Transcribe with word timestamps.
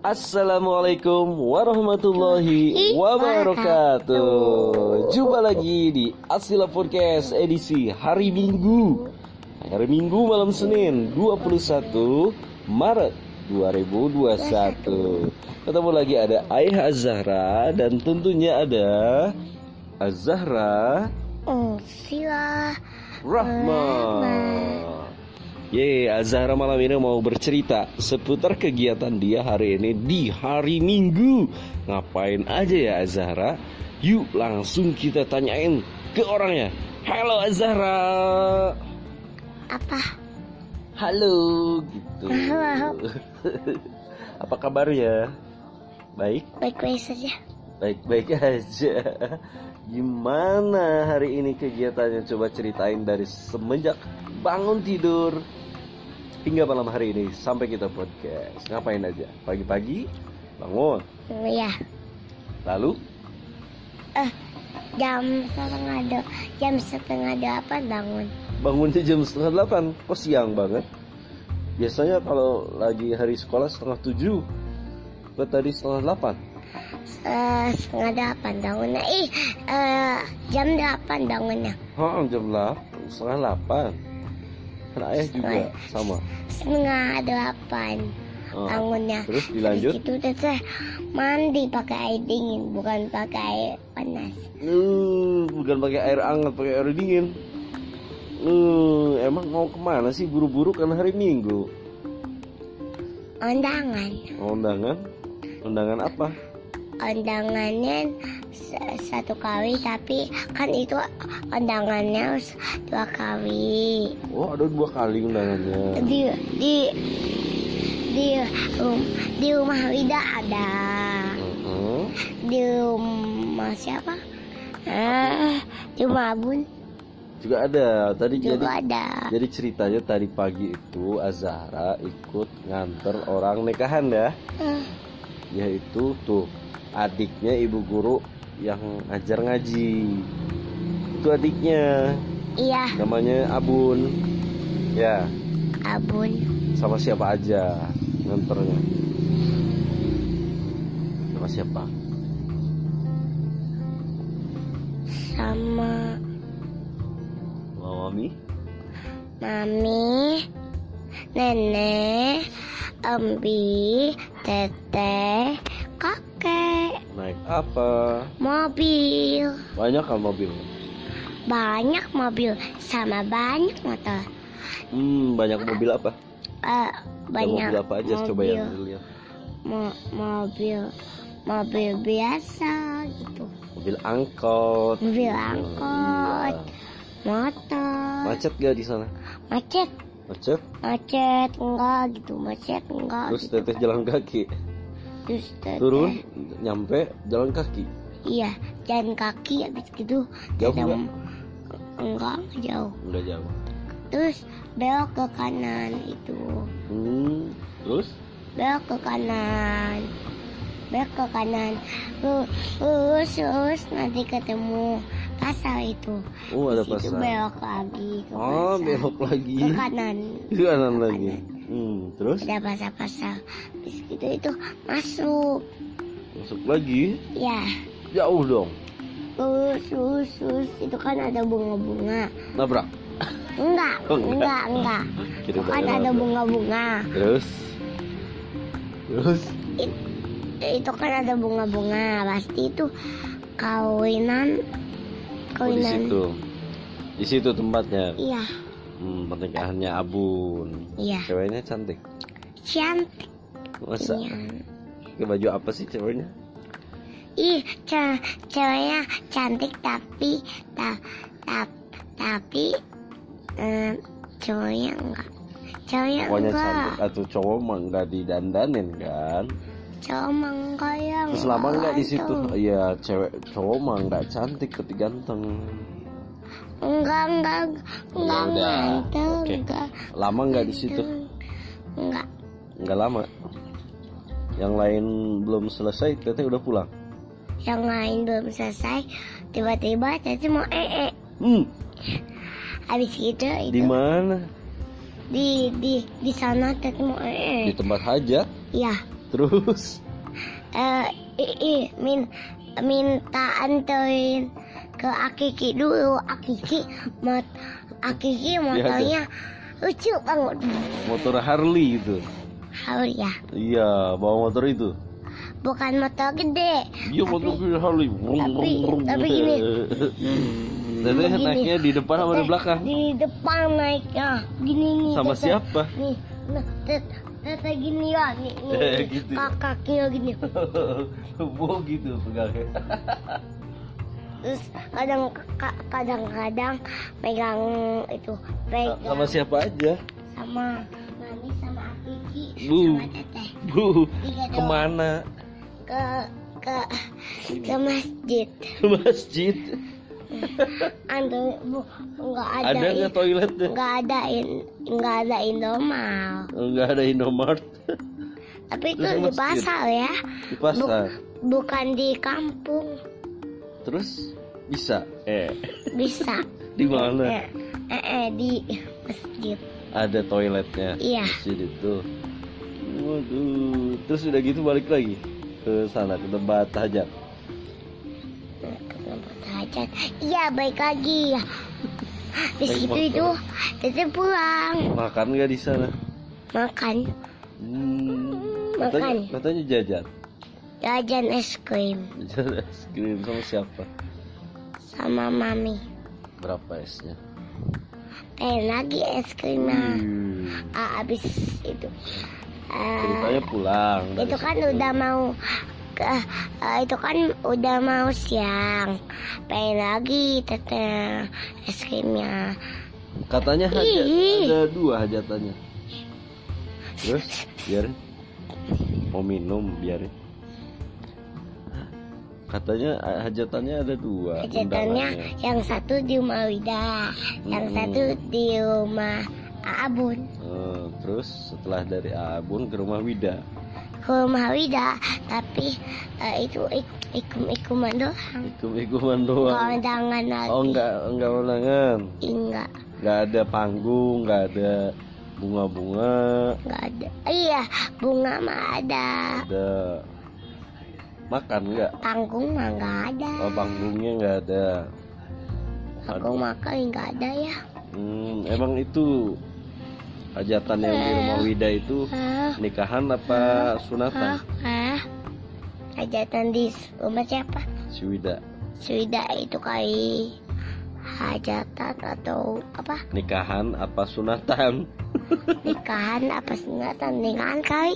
Assalamualaikum 0.00 1.52
warahmatullahi 1.52 2.96
wabarakatuh. 2.96 5.12
Jumpa 5.12 5.44
lagi 5.44 5.92
di 5.92 6.06
Asila 6.24 6.64
Podcast 6.64 7.36
edisi 7.36 7.92
hari 7.92 8.32
Minggu. 8.32 9.12
Hari 9.68 9.84
Minggu 9.84 10.24
malam 10.24 10.56
Senin 10.56 11.12
21 11.12 12.32
Maret 12.64 13.12
2021. 13.52 15.68
Ketemu 15.68 15.90
lagi 15.92 16.16
ada 16.16 16.48
Ayah 16.48 16.88
Azahra 16.88 17.68
dan 17.76 18.00
tentunya 18.00 18.64
ada 18.64 18.88
Azahra 20.00 21.12
sila. 21.84 22.72
Rahma. 23.20 23.84
Ye, 25.70 26.10
Azahra 26.10 26.58
malam 26.58 26.82
ini 26.82 26.98
mau 26.98 27.14
bercerita 27.22 27.86
seputar 27.94 28.58
kegiatan 28.58 29.14
dia 29.22 29.46
hari 29.46 29.78
ini 29.78 29.94
di 29.94 30.26
hari 30.26 30.82
Minggu. 30.82 31.46
Ngapain 31.86 32.42
aja 32.50 32.74
ya 32.74 32.94
Azahra? 32.98 33.54
Yuk 34.02 34.34
langsung 34.34 34.98
kita 34.98 35.22
tanyain 35.30 35.78
ke 36.10 36.26
orangnya. 36.26 36.74
Halo 37.06 37.38
Azahra. 37.38 38.02
Apa? 39.70 40.00
Halo 40.98 41.38
gitu. 41.86 42.26
Halo. 42.26 43.06
Apa 44.42 44.54
kabarnya? 44.58 45.30
Baik, 46.18 46.50
Baik-baik 46.58 46.98
saja. 46.98 47.30
baik-baik 47.78 48.34
aja. 48.34 48.94
Gimana 49.86 51.06
hari 51.14 51.38
ini 51.38 51.54
kegiatannya? 51.54 52.26
Coba 52.26 52.50
ceritain 52.50 53.06
dari 53.06 53.22
semenjak 53.22 53.94
bangun 54.42 54.82
tidur 54.82 55.38
hingga 56.42 56.64
malam 56.64 56.88
hari 56.88 57.12
ini 57.12 57.28
sampai 57.34 57.68
kita 57.68 57.86
podcast. 57.92 58.64
Ngapain 58.68 59.02
aja? 59.04 59.26
Pagi-pagi 59.44 60.08
bangun, 60.60 61.00
Ya. 61.48 61.72
lalu 62.68 62.92
Eh, 64.10 64.30
jam 64.98 65.22
setengah 65.54 65.98
do, 66.10 66.20
jam 66.58 66.74
setengah 66.76 67.34
delapan 67.38 67.80
bangun. 67.86 68.26
bangunnya 68.60 69.00
jam 69.00 69.22
setengah 69.22 69.50
delapan. 69.54 69.82
Kok 70.04 70.18
siang 70.18 70.52
banget? 70.52 70.82
Biasanya 71.78 72.20
kalau 72.20 72.68
lagi 72.76 73.14
hari 73.14 73.38
sekolah 73.38 73.70
setengah 73.70 73.96
tujuh. 74.02 74.42
Kok 75.38 75.48
tadi 75.48 75.70
setengah 75.72 76.00
delapan? 76.04 76.34
Eh, 77.24 77.68
setengah 77.72 78.10
delapan 78.12 78.54
bangunnya. 78.60 79.02
Ih, 79.08 79.28
eh, 79.64 80.18
jam 80.50 80.66
delapan 80.76 81.20
bangunnya. 81.24 81.72
Oh, 81.96 82.20
jam 82.28 82.50
delapan, 82.50 83.00
setengah 83.08 83.36
delapan. 83.40 83.90
Kan 84.94 85.02
ayah 85.14 85.26
juga 85.30 85.62
sama. 85.92 86.16
Setengah 86.50 87.22
delapan 87.22 87.96
Oh, 88.50 88.66
bangunnya. 88.66 89.22
Terus 89.30 89.46
dilanjut? 89.54 89.92
Itu 90.02 90.18
udah 90.18 90.34
saya 90.34 90.58
mandi 91.14 91.70
pakai 91.70 91.98
air 92.02 92.20
dingin, 92.26 92.74
bukan 92.74 93.06
pakai 93.06 93.38
air 93.46 93.74
panas. 93.94 94.34
Uh, 94.58 95.46
bukan 95.54 95.78
pakai 95.78 96.00
air 96.02 96.18
hangat, 96.18 96.52
pakai 96.58 96.72
air 96.82 96.90
dingin. 96.90 97.30
Uh, 98.42 99.22
emang 99.22 99.46
mau 99.54 99.70
ke 99.70 99.78
mana 99.78 100.10
sih 100.10 100.26
buru-buru 100.26 100.74
kan 100.74 100.90
hari 100.90 101.14
Minggu? 101.14 101.70
Undangan. 103.38 104.10
Undangan? 104.42 104.96
Undangan 105.62 105.98
apa? 106.10 106.26
Undangannya 107.02 108.12
satu 109.00 109.34
kali 109.34 109.74
tapi 109.80 110.28
kan 110.52 110.68
itu 110.68 110.94
undangannya 111.48 112.38
dua 112.86 113.04
kali 113.08 114.14
Oh, 114.30 114.52
ada 114.52 114.64
dua 114.64 114.88
kali 114.88 115.24
undangannya. 115.24 115.98
di 116.02 116.20
di 116.54 116.74
di 118.10 118.26
rum- 118.76 119.08
di 119.36 119.48
rumah 119.50 119.80
Wida 119.88 120.20
ada 120.36 120.70
Uh-huh. 121.40 122.04
di 122.44 122.60
rumah 122.60 123.72
siapa 123.72 124.14
ah 124.84 125.56
di 125.94 126.02
rumah 126.02 126.34
Abun 126.34 126.60
Juga 127.40 127.64
ada. 127.64 128.12
Tadi 128.12 128.36
jadi 128.36 128.52
juga 128.52 128.68
ada 128.76 129.04
jadi 129.32 129.46
ceritanya 129.48 130.00
tadi 130.02 130.28
pagi 130.28 130.66
itu 130.70 131.16
Azahra 131.16 131.96
ikut 131.96 132.68
nganter 132.68 133.24
orang 133.24 133.64
nikahan 133.64 134.12
ya. 134.12 134.28
Ah, 134.60 134.84
Yaitu 135.54 136.14
tuh 136.26 136.46
adiknya 136.94 137.54
ibu 137.58 137.82
guru 137.86 138.22
yang 138.62 138.80
ngajar 139.10 139.38
ngaji. 139.42 140.20
Itu 141.20 141.28
adiknya. 141.30 142.14
iya 142.58 142.90
Namanya 142.98 143.50
Abun. 143.54 144.10
Ya. 144.94 145.26
Abun 145.86 146.60
sama 146.80 146.96
siapa 146.96 147.36
aja 147.36 147.76
nganternya 148.24 148.78
sama 151.36 151.48
siapa 151.50 151.82
sama 155.36 156.16
Mami 157.76 158.32
mami 159.44 160.48
nenek 161.36 162.48
embi 163.04 164.16
teteh 164.40 165.60
kakek 166.00 166.96
naik 167.12 167.36
apa? 167.44 168.24
mobil. 168.40 169.52
Banyak 169.76 170.04
kan 170.04 170.18
mobil? 170.20 170.48
Banyak 171.44 172.06
mobil 172.16 172.56
sama 172.80 173.20
banyak 173.26 173.76
motor. 173.84 174.22
Hmm 174.88 175.36
banyak 175.36 175.60
mobil 175.64 175.90
apa? 175.92 176.10
Eh, 176.64 176.90
Ada 176.92 177.28
banyak 177.28 177.68
mobil 177.68 177.80
apa 177.84 177.94
aja? 178.00 178.14
Coba 178.24 178.42
mobil, 178.42 178.52
yang 178.56 178.68
dilihat. 178.76 179.02
Mo- 179.60 179.98
mobil 180.16 180.80
mobil 181.44 181.90
biasa 182.00 182.72
gitu. 183.08 183.44
Mobil 183.76 183.96
angkot. 184.04 184.96
Mobil 185.00 185.32
angkot 185.32 186.54
iya. 186.56 186.72
motor. 187.24 188.24
Macet 188.28 188.52
gak 188.56 188.76
di 188.76 188.84
sana? 188.84 189.06
Macet 189.48 189.88
macet? 190.30 190.60
Macet 190.80 191.50
enggak 191.58 192.02
gitu 192.14 192.34
macet 192.38 192.82
enggak 192.86 193.26
terus 193.34 193.42
gitu. 193.44 193.54
teteh 193.58 193.74
jalan 193.82 194.00
kaki? 194.06 194.42
Terus 195.26 195.46
teteh- 195.58 195.80
turun 195.82 196.10
nyampe 196.62 197.10
jalan 197.26 197.50
kaki? 197.50 197.82
Iya 198.22 198.54
jalan 198.86 199.18
kaki 199.18 199.66
habis 199.66 199.90
gitu. 199.92 200.24
Jauh 200.56 200.70
teteh- 200.70 200.86
nggak? 200.86 201.02
enggak 201.98 202.36
enggak 202.38 202.60
jauh. 202.62 202.92
Nggak 203.10 203.24
jauh. 203.26 203.50
Terus 204.10 204.38
belok 204.74 205.10
ke 205.14 205.24
kanan 205.34 205.92
itu. 206.06 206.38
Hmm 206.86 207.50
terus? 207.82 208.08
Belok 208.54 208.82
ke 208.86 208.96
kanan 209.02 210.00
belok 210.90 211.10
ke 211.14 211.24
kanan 211.30 211.72
Lu- 212.20 212.48
lurus 212.82 213.32
lurus 213.38 213.82
nanti 213.88 214.20
ketemu 214.26 214.98
pasar 215.38 215.78
itu. 215.80 216.18
Oh 216.52 216.68
ada 216.68 216.82
pasar. 216.84 217.16
belok 217.16 217.56
lagi 217.62 218.12
ke 218.26 218.32
oh 218.34 218.74
pasar. 218.76 218.84
belok 218.84 219.16
lagi. 219.22 219.56
Ke 219.56 219.68
kanan. 219.72 220.16
Ke 220.50 220.62
kanan 220.66 220.94
lagi. 220.98 221.32
hmm 221.70 221.98
terus? 222.18 222.40
Ada 222.44 222.58
pasar 222.58 222.90
pasar 222.98 223.34
habis 223.40 223.96
gitu 224.10 224.26
itu 224.26 224.50
masuk. 224.84 225.60
Masuk 226.36 226.60
lagi? 226.66 227.02
Ya. 227.32 227.62
Jauh 228.10 228.42
dong. 228.42 228.70
Lurus 229.38 229.84
lurus 229.94 230.30
lurus 230.42 230.70
itu 230.82 230.96
kan 230.98 231.16
ada 231.16 231.40
bunga-bunga. 231.46 232.26
Nabrak? 232.58 232.86
Enggak 233.60 233.96
Oh, 234.08 234.16
enggak. 234.16 234.32
enggak 234.34 234.62
enggak. 234.68 235.02
Itu 235.46 235.60
kan 235.62 235.82
ada 235.86 236.10
bunga-bunga. 236.10 236.86
Terus? 237.14 237.46
Terus 239.06 239.40
itu 240.60 240.90
kan 240.92 241.24
ada 241.24 241.32
bunga-bunga. 241.34 242.28
Pasti 242.28 242.68
itu 242.68 242.84
kawinan 243.56 244.60
oh, 245.60 245.68
di 245.68 245.80
kawinan. 245.80 246.00
situ. 246.04 246.24
Di 247.20 247.24
situ 247.28 247.48
tempatnya? 247.52 248.16
Iya. 248.16 248.42
Hmm, 249.00 249.32
pernikahannya 249.32 249.90
Abun. 249.92 250.68
Iya. 251.00 251.20
Ceweknya 251.24 251.60
cantik? 251.64 251.96
Cantik. 252.60 253.28
Masa? 253.80 254.16
Iya. 254.16 255.24
baju 255.24 255.46
apa 255.52 255.68
sih 255.72 255.84
ceweknya? 255.88 256.28
Ih 257.36 257.64
ce- 257.88 258.20
ceweknya 258.48 259.04
cantik 259.32 259.72
tapi 259.80 260.40
ta, 260.76 260.96
ta- 261.44 261.80
tapi 262.16 262.76
eh, 263.56 263.96
cowoknya 264.40 264.92
enggak. 264.96 265.28
Cowoknya 265.88 266.24
enggak. 266.28 266.52
cantik. 266.52 266.94
Atau 267.00 267.22
cowok 267.28 267.58
mah 267.64 267.78
nggak 267.88 268.06
didandanin 268.12 268.88
kan 269.00 269.44
cowok 270.00 270.30
mah 270.32 270.52
enggak 270.52 270.96
ya 271.04 271.20
terus 271.28 271.44
lama 271.44 271.68
nggak 271.76 271.94
di 271.94 272.04
situ? 272.04 272.34
Iya 272.56 272.82
cewek 273.04 273.32
cowok 273.52 273.78
mah 273.84 273.96
nggak 274.08 274.24
cantik 274.32 274.70
tapi 274.72 274.92
ganteng. 274.96 275.42
Enggak 276.80 277.22
enggak 277.28 277.60
enggak 278.16 278.44
Ya 278.56 278.72
ganteng 278.80 279.30
Oke. 279.44 279.54
enggak 279.60 279.86
lama 280.16 280.40
nggak 280.48 280.66
di 280.66 280.74
situ? 280.74 281.02
enggak 282.00 282.26
nggak. 282.80 282.96
Lama? 282.96 283.22
Yang 284.56 284.74
lain 284.76 285.04
belum 285.44 285.64
selesai 285.68 286.16
teteh 286.20 286.44
udah 286.48 286.60
pulang? 286.60 286.88
Yang 287.60 287.82
lain 287.84 288.18
belum 288.24 288.46
selesai 288.48 289.04
tiba-tiba 289.52 290.16
tadi 290.24 290.46
mau 290.48 290.64
ee 290.72 291.12
hmm. 291.44 291.64
Habis 292.88 293.12
gitu 293.14 293.46
di 293.46 293.84
itu 293.84 293.84
mana? 293.84 294.40
Di 295.30 295.70
di 295.78 296.02
di 296.24 296.32
sana 296.32 296.72
tadi 296.80 297.00
mau 297.04 297.20
di 297.20 297.70
ee 297.70 297.76
tempat 297.76 298.00
hajat? 298.00 298.46
Iya 298.72 299.19
Terus 299.30 300.02
eh 300.70 301.06
i- 301.36 301.58
i- 301.58 301.90
min 301.98 302.26
minta 302.78 303.58
anterin 303.60 304.50
ke 304.94 305.06
Akiki 305.06 305.74
dulu 305.74 306.18
Akiki 306.22 306.86
mot 307.20 307.42
Akiki 308.00 308.58
motornya 308.58 309.26
lucu 309.80 310.12
banget 310.22 310.56
motor 311.08 311.34
Harley 311.38 311.98
itu. 311.98 312.22
Harus 312.70 313.10
ya 313.12 313.32
Iya, 313.50 313.88
bawa 314.14 314.46
motor 314.46 314.62
itu. 314.64 314.94
bukan 315.60 315.98
motor 315.98 316.30
gede 316.32 316.86
Iya, 317.10 317.24
motor 317.26 317.58
gede 317.58 317.76
Harley. 317.76 318.08
tapi- 318.08 318.82
tapi 319.04 319.26
gini. 319.28 319.56
Teteh 321.00 321.32
naiknya 321.32 321.76
di 321.80 321.90
depan 321.90 322.16
sama 322.20 322.32
di 322.36 322.44
belakang. 322.44 322.78
di 322.84 323.00
depan 323.16 323.72
naiknya 323.72 324.28
gini 324.60 324.88
nih 325.00 325.12
Sama 325.16 325.32
teteh. 325.32 325.42
siapa? 325.48 325.82
nih 325.96 326.16
nah 326.50 326.64
teteh 327.40 327.74
gini 327.74 328.12
ya 328.12 328.36
nih, 328.36 328.52
nih. 328.54 328.72
Eh, 328.76 328.98
gitu. 329.08 329.32
Kak- 329.32 329.56
kakinya 329.58 330.06
gini 330.08 330.32
Wow 331.58 331.80
gitu 331.82 332.20
pegangnya. 332.22 332.66
terus 334.40 334.62
kadang 334.90 335.22
ka- 335.54 335.80
kadang-kadang 335.88 336.74
pegang 337.18 337.60
itu 338.08 338.32
pegang 338.66 338.96
Sama 339.02 339.24
siapa 339.24 339.56
aja? 339.62 339.92
sama 340.32 340.80
mami 341.20 341.48
sama 341.60 341.82
Akiki 341.86 342.44
Bu. 342.64 342.80
sama 342.80 343.04
teteh 343.10 343.48
Bu, 343.66 343.84
Tiga 344.20 344.44
doang. 344.44 344.50
ke 344.50 344.60
mana? 344.62 345.10
ke 345.84 346.02
ke 346.60 346.76
ke 347.60 347.74
masjid 347.76 348.48
Ke 348.80 348.84
masjid. 348.90 349.54
ada 351.10 351.40
bu 351.60 351.80
nggak 352.16 352.50
ada 352.56 352.68
Ada 352.70 352.86
nggak 352.94 353.12
toiletnya? 353.12 353.68
nggak 353.70 353.92
ada 354.00 354.18
in 354.28 354.48
nggak 354.86 355.16
ada 355.26 355.36
Indomal 355.42 356.32
Enggak 356.50 356.86
ada 356.92 357.02
Indomart 357.02 357.62
tapi 358.70 358.94
itu 358.94 359.02
di 359.02 359.30
pasar 359.32 359.82
ya 359.84 360.12
di 360.46 360.56
pasar. 360.56 361.10
bukan 361.42 361.86
di 361.92 362.14
kampung 362.16 362.86
Terus 363.82 364.36
bisa? 364.68 365.02
Eh, 365.24 365.50
bisa 365.96 366.44
di 366.78 366.86
mana? 366.86 367.26
eh, 367.26 367.44
eh, 367.88 368.02
eh, 368.04 368.26
di 368.30 368.60
masjid 369.02 369.58
Ada 369.90 370.22
toiletnya. 370.22 370.94
iya 371.02 371.26
Masjid 371.26 371.66
itu. 371.66 371.98
Waduh, 373.00 373.98
terus 374.06 374.22
udah 374.22 374.38
gitu 374.38 374.60
balik 374.60 374.86
lagi 374.86 375.18
ke 375.60 375.88
sana 375.88 376.14
ke 376.14 376.28
tempat 376.28 376.70
hajat. 376.70 377.08
Hajat 379.70 379.88
iya 380.20 380.50
baik 380.50 380.74
lagi 380.76 381.38
ya 381.38 381.42
di 382.58 382.66
situ 382.66 382.94
itu 383.10 383.26
teteh 383.78 384.06
pulang 384.10 384.94
Makan 384.94 385.34
nggak 385.34 385.50
di 385.50 385.58
sana? 385.58 385.86
makan 386.50 387.06
Hmm, 387.60 388.40
katanya, 388.74 389.04
makan 389.04 389.16
katanya 389.30 389.62
jajan. 389.68 390.04
jajan 390.80 391.24
es 391.28 391.54
krim 391.60 391.98
Jajan 392.26 392.58
es 392.58 392.80
krim 392.90 393.18
sama 393.22 393.42
siapa? 393.44 393.82
sama 394.90 395.24
mami 395.30 395.78
Berapa 396.40 396.80
esnya? 396.80 397.14
pengen 398.34 398.64
lagi 398.66 399.00
es 399.06 399.30
krimnya 399.36 400.00
Hmm, 400.00 400.74
ah, 400.74 401.04
abis 401.04 401.22
itu 401.62 401.86
Ah, 402.70 403.02
ceritanya 403.02 403.42
pulang. 403.44 404.02
dari 404.14 404.30
itu 404.30 404.36
kan 404.38 404.54
situ. 404.54 404.66
udah 404.72 404.90
mau 404.94 405.20
ke 406.00 406.16
eh, 406.58 406.78
itu 406.80 406.96
kan 406.96 407.16
udah 407.44 407.76
mau 407.78 408.08
siang 408.08 408.96
pengen 409.44 409.76
lagi 409.76 410.40
teteh 410.42 411.28
es 411.66 411.84
krimnya 411.84 412.56
Katanya 413.28 413.66
hajat 413.68 414.06
Ih. 414.06 414.46
ada 414.46 414.70
dua 414.70 414.94
hajatannya. 415.02 415.54
Terus 416.96 417.26
biarin. 417.62 417.92
Mau 419.10 419.18
minum 419.20 419.66
biarin. 419.76 420.08
Katanya 422.46 422.98
eh, 422.98 423.18
hajatannya 423.20 423.74
ada 423.78 423.94
dua. 423.94 424.42
undangannya. 424.42 425.06
yang 425.38 425.58
satu 425.62 426.02
di 426.02 426.18
rumah 426.18 426.46
Wida 426.46 427.14
yang 427.44 427.64
Hmm. 427.66 427.76
satu 427.76 428.02
di 428.26 428.46
rumah 428.58 429.22
Abun 429.60 430.18
Eh, 430.40 430.84
terus 431.00 431.28
setelah 431.50 431.82
dari 431.84 432.10
Abun 432.10 432.66
ke 432.66 432.74
rumah 432.74 432.98
Wida. 432.98 433.42
Ke 434.00 434.12
rumah 434.24 434.48
Wida 434.52 434.96
tapi 435.28 435.76
eh, 436.20 436.48
itu 436.48 436.64
ik- 436.72 437.00
ikum-ikuman 437.12 437.94
doang. 438.00 438.42
Ikum-ikuman 438.56 439.20
doang. 439.28 439.56
kondangan 439.56 440.24
lagi. 440.26 440.50
Oh 440.50 440.62
enggak 440.64 440.92
enggak 441.10 441.30
undangan. 441.30 441.98
enggak. 442.22 442.68
Enggak 443.00 443.18
ada 443.28 443.40
panggung, 443.48 444.16
enggak 444.24 444.42
ada 444.52 444.72
bunga-bunga, 445.40 446.16
enggak 446.64 446.82
ada. 446.92 447.08
Iya 447.28 447.62
bunga 447.98 448.34
mah 448.44 448.62
ada. 448.78 449.08
Ada. 449.44 449.70
Makan 451.30 451.62
enggak? 451.70 451.90
panggung 452.02 452.46
mah 452.56 452.68
enggak 452.74 452.98
ada. 453.14 453.30
Oh, 453.38 453.52
panggungnya 453.54 454.10
enggak 454.18 454.36
ada. 454.46 454.66
panggung 456.00 456.38
makan 456.42 456.74
enggak 456.90 457.06
ada 457.16 457.30
ya. 457.36 457.54
Hmm, 457.90 458.46
emang 458.46 458.78
itu 458.78 459.34
hajatan 460.34 460.78
yang 460.84 460.96
di 460.96 461.10
rumah 461.16 461.38
Wida 461.42 461.68
itu 461.74 462.06
ah 462.14 462.54
nikahan 462.58 463.10
apa 463.10 463.40
sunatan? 463.86 464.38
ah 464.38 464.40
ah 464.66 465.00
hajatan 465.98 466.54
di 466.54 466.70
rumah 467.02 467.24
siapa? 467.26 467.60
Si 467.90 468.06
Wida. 468.06 468.38
Sudah 468.80 469.28
itu 469.36 469.58
kali 469.60 470.32
hajatan 471.00 471.96
atau 472.00 472.64
apa? 472.76 472.96
Nikahan 473.12 473.76
apa 473.76 474.02
sunatan? 474.08 474.86
nikahan 475.66 476.30
apa 476.32 476.52
sunatan? 476.56 477.12
Nikahan 477.20 477.60
kali. 477.60 477.94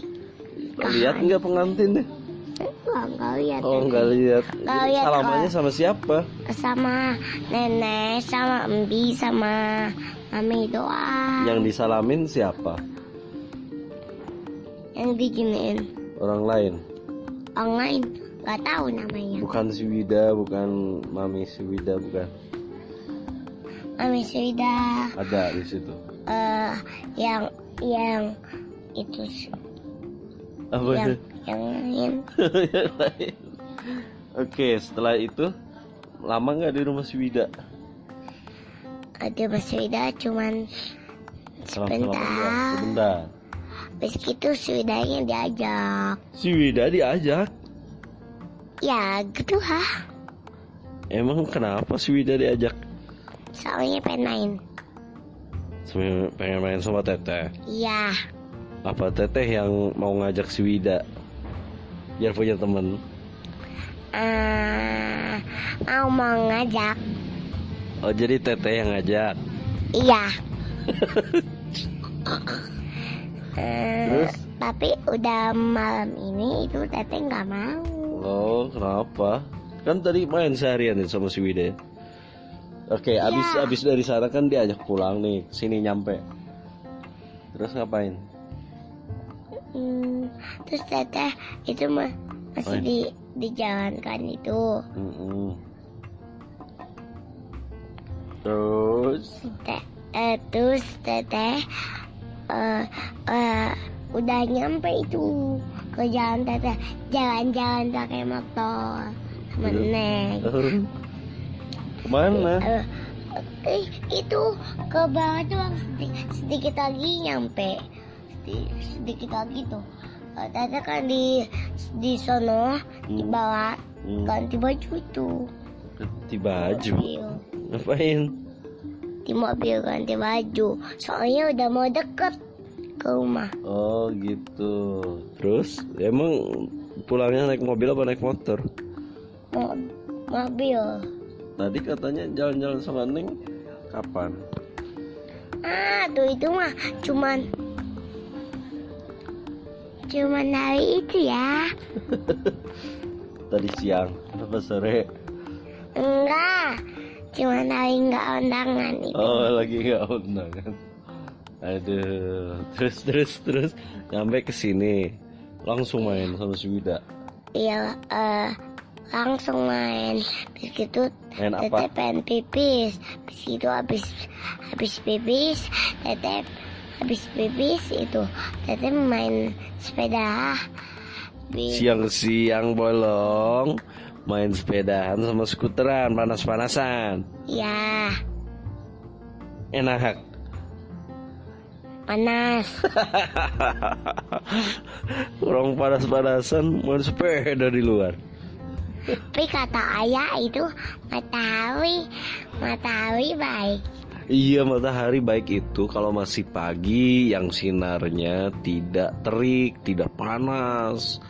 Lihat 0.74 1.22
nggak 1.22 1.40
pengantin 1.40 2.02
deh? 2.02 2.06
Enggak 2.56 3.04
enggak 3.08 3.32
lihat 3.36 3.60
Oh 3.62 3.80
nggak 3.82 4.04
lihat. 4.10 4.44
Nggak 4.54 4.82
lihat, 4.86 5.04
Salamannya 5.04 5.50
sama 5.50 5.70
siapa? 5.70 6.16
sama 6.52 6.96
nenek 7.48 8.22
sama 8.22 8.56
embi 8.64 9.10
sama 9.12 9.54
mami 10.30 10.70
doang 10.70 11.42
Yang 11.44 11.58
disalamin 11.64 12.20
siapa? 12.24 12.78
yang 14.94 15.18
diginiin 15.18 15.78
Orang 16.16 16.46
lain. 16.46 16.74
orang 17.58 17.74
lain 17.74 18.00
nggak 18.40 18.60
tahu 18.62 18.84
namanya 18.88 19.38
Bukan 19.40 19.66
si 19.68 19.82
Wida, 19.84 20.30
bukan 20.32 20.68
mami 21.10 21.42
si 21.44 21.62
Wida, 21.62 21.98
bukan. 21.98 22.28
mami 23.94 24.22
sudah 24.22 25.10
Ada 25.16 25.54
di 25.54 25.62
situ. 25.64 25.94
eh 26.26 26.72
yang 27.16 27.50
yang 27.80 28.34
itu 28.92 29.22
Apa? 30.70 30.90
yang 30.94 31.10
lain 31.10 31.33
Yang 31.48 32.92
lain. 32.98 33.34
Oke, 34.34 34.68
setelah 34.80 35.14
itu 35.14 35.52
lama 36.18 36.50
nggak 36.56 36.74
di 36.74 36.82
rumah 36.82 37.04
si 37.04 37.20
Wida? 37.20 37.46
ada 39.14 39.44
masih 39.48 39.88
sudah 39.88 40.10
cuman 40.20 40.54
sebentar 41.64 42.52
Sebentar. 42.76 43.18
Habis 43.72 44.14
itu 44.26 44.48
sudahnya 44.52 45.20
diajak 45.24 46.16
Si 46.34 46.50
Wida 46.52 46.90
diajak. 46.92 47.48
ya 48.84 49.24
gitu 49.32 49.56
ha 49.64 49.80
Emang 51.08 51.46
kenapa 51.48 51.96
si 51.96 52.12
Wida 52.12 52.36
diajak? 52.36 52.74
soalnya 53.54 54.02
pengen 54.02 54.24
main 54.26 54.50
pengen 56.36 56.60
main 56.60 56.80
sama 56.82 57.00
Teteh. 57.00 57.48
iya 57.64 58.12
Apa 58.82 59.08
Teteh 59.08 59.46
yang 59.46 59.94
mau 59.94 60.10
ngajak 60.20 60.50
si 60.50 60.60
Wida? 60.60 61.00
Biar 62.16 62.32
punya 62.32 62.54
temen. 62.54 62.96
eh 64.14 65.34
mau 65.82 66.06
mau 66.06 66.38
ngajak 66.46 66.94
Oh 67.98 68.14
jadi 68.14 68.38
Teteh 68.38 68.74
yang 68.78 68.88
ngajak. 68.92 69.34
iya 69.90 70.24
Eh, 73.54 74.06
Terus? 74.06 74.34
tapi 74.56 74.90
udah 75.06 75.54
malam 75.54 76.10
ini 76.16 76.66
itu 76.66 76.82
teteh 76.88 77.22
nggak 77.22 77.46
mau 77.46 77.78
Oh 78.18 78.66
kenapa? 78.66 79.46
Kan 79.84 80.00
tadi 80.00 80.24
main 80.24 80.56
seharian 80.56 80.96
nih 80.96 81.06
sama 81.06 81.28
si 81.28 81.38
Wida. 81.38 81.70
Oke, 82.88 83.14
Iya. 83.14 83.28
abis 83.28 83.46
abis 83.60 83.80
dari 83.84 84.00
sana 84.00 84.26
kan 84.26 84.48
diajak 84.48 84.80
pulang 84.82 85.20
nih, 85.20 85.44
sini 85.50 85.78
nyampe. 85.78 86.18
Terus 87.52 87.70
ngapain? 87.72 88.16
Hmm, 89.74 90.30
terus 90.64 90.82
teteh 90.86 91.34
itu 91.66 91.90
mah 91.90 92.10
masih 92.54 92.78
Main. 92.78 92.86
di 92.86 92.98
dijalankan 93.34 94.20
itu 94.30 94.60
Mm-mm. 94.94 95.58
Terus 98.44 99.42
Teh, 99.66 99.82
eh, 100.14 100.36
terus 100.54 100.84
teteh 101.02 101.58
eh, 102.46 102.82
eh, 103.26 103.70
udah 104.14 104.40
nyampe 104.46 104.90
itu 105.02 105.58
ke 105.90 106.06
jalan 106.06 106.46
teteh 106.46 106.76
jalan-jalan 107.10 107.90
pakai 107.90 108.22
motor 108.22 109.10
sama 109.54 109.68
Iya. 109.70 109.82
neng 109.90 110.38
ke 111.98 112.06
mana? 112.06 112.54
Eh, 112.62 112.82
eh, 113.66 113.82
itu 114.12 114.42
ke 114.86 115.00
bawah 115.08 115.42
doang 115.48 115.74
sedikit, 115.74 116.26
sedikit 116.30 116.74
lagi 116.76 117.10
nyampe 117.24 117.80
Sedi- 118.44 118.68
sedikit 118.78 119.30
lagi 119.32 119.64
tuh 119.66 119.80
Eh, 120.34 120.50
Tete 120.50 120.82
kan 120.82 121.06
di 121.06 121.46
di 121.96 122.18
sono 122.18 122.74
di 123.06 123.22
Hmm. 123.22 123.78
Hmm. 124.02 124.26
ganti 124.26 124.58
baju 124.58 124.90
itu. 124.98 125.28
Ganti 125.94 126.36
baju. 126.36 126.92
Mobil. 126.98 127.26
Ngapain? 127.70 128.20
Di 129.22 129.30
mobil 129.32 129.76
ganti 129.78 130.14
baju. 130.18 130.68
Soalnya 130.98 131.54
udah 131.54 131.68
mau 131.70 131.86
deket 131.86 132.34
ke 132.98 133.08
rumah. 133.14 133.46
Oh 133.62 134.10
gitu. 134.10 134.74
Terus 135.38 135.86
emang 136.02 136.66
pulangnya 137.06 137.54
naik 137.54 137.62
mobil 137.62 137.94
apa 137.94 138.02
naik 138.02 138.18
motor? 138.18 138.58
Mo- 139.54 139.78
mobil. 140.26 140.82
Tadi 141.54 141.78
katanya 141.78 142.26
jalan-jalan 142.34 142.82
sama 142.82 143.06
Neng 143.06 143.38
kapan? 143.94 144.34
Ah, 145.62 146.10
tuh 146.10 146.26
itu 146.26 146.50
mah 146.50 146.74
cuman 147.06 147.46
cuman 150.08 150.48
hari 150.52 151.00
itu 151.02 151.16
ya. 151.28 151.68
Tadi 153.50 153.68
siang 153.78 154.10
apa 154.34 154.58
sore? 154.60 155.06
Enggak. 155.94 156.82
Cuman 157.34 157.68
hari 157.70 157.94
enggak 157.98 158.26
undangan 158.42 158.94
itu. 159.02 159.16
Oh 159.18 159.46
lagi 159.54 159.76
nggak 159.82 160.02
undangan. 160.10 160.72
Aduh, 161.64 162.60
terus 162.76 162.96
terus 163.08 163.32
terus 163.40 163.70
nyampe 164.12 164.44
ke 164.44 164.52
sini 164.52 165.16
langsung 165.64 166.04
main 166.04 166.36
sama 166.36 166.52
si 166.52 166.68
Wida. 166.68 167.00
Iya, 167.56 167.96
eh, 168.12 168.50
langsung 169.14 169.64
main. 169.64 170.20
Habis 170.20 170.70
gitu 170.76 171.02
Main 171.34 171.54
pengen 171.94 172.20
pipis. 172.22 173.00
Habis 173.00 173.40
itu 173.48 173.66
habis 173.66 174.04
habis 174.70 174.92
pipis, 175.02 175.66
Teteh 176.04 176.44
habis 177.02 177.26
pipis 177.34 177.84
itu 177.90 178.22
Teteh 178.64 178.92
main 178.92 179.52
sepeda. 179.82 180.56
Siang-siang 181.54 182.74
bolong 182.74 183.78
main 184.24 184.50
sepedahan 184.50 185.20
sama 185.20 185.44
skuteran 185.44 186.16
panas-panasan. 186.16 187.22
Ya, 187.44 188.10
Enak. 189.74 190.22
panas. 192.04 192.68
Orang 195.48 195.72
panas-panasan 195.74 196.84
main 196.84 197.00
sepeda 197.00 197.72
di 197.72 197.80
luar. 197.80 198.12
Tapi 199.04 199.44
kata 199.48 199.82
ayah 200.04 200.36
itu 200.40 200.64
matahari, 201.12 202.08
matahari 202.60 203.36
baik. 203.36 203.80
Iya 204.24 204.64
matahari 204.64 205.20
baik 205.20 205.52
itu 205.52 205.84
kalau 205.84 206.08
masih 206.08 206.48
pagi 206.48 207.28
yang 207.28 207.52
sinarnya 207.52 208.48
tidak 208.64 209.20
terik, 209.20 209.84
tidak 209.84 210.08
panas. 210.16 211.20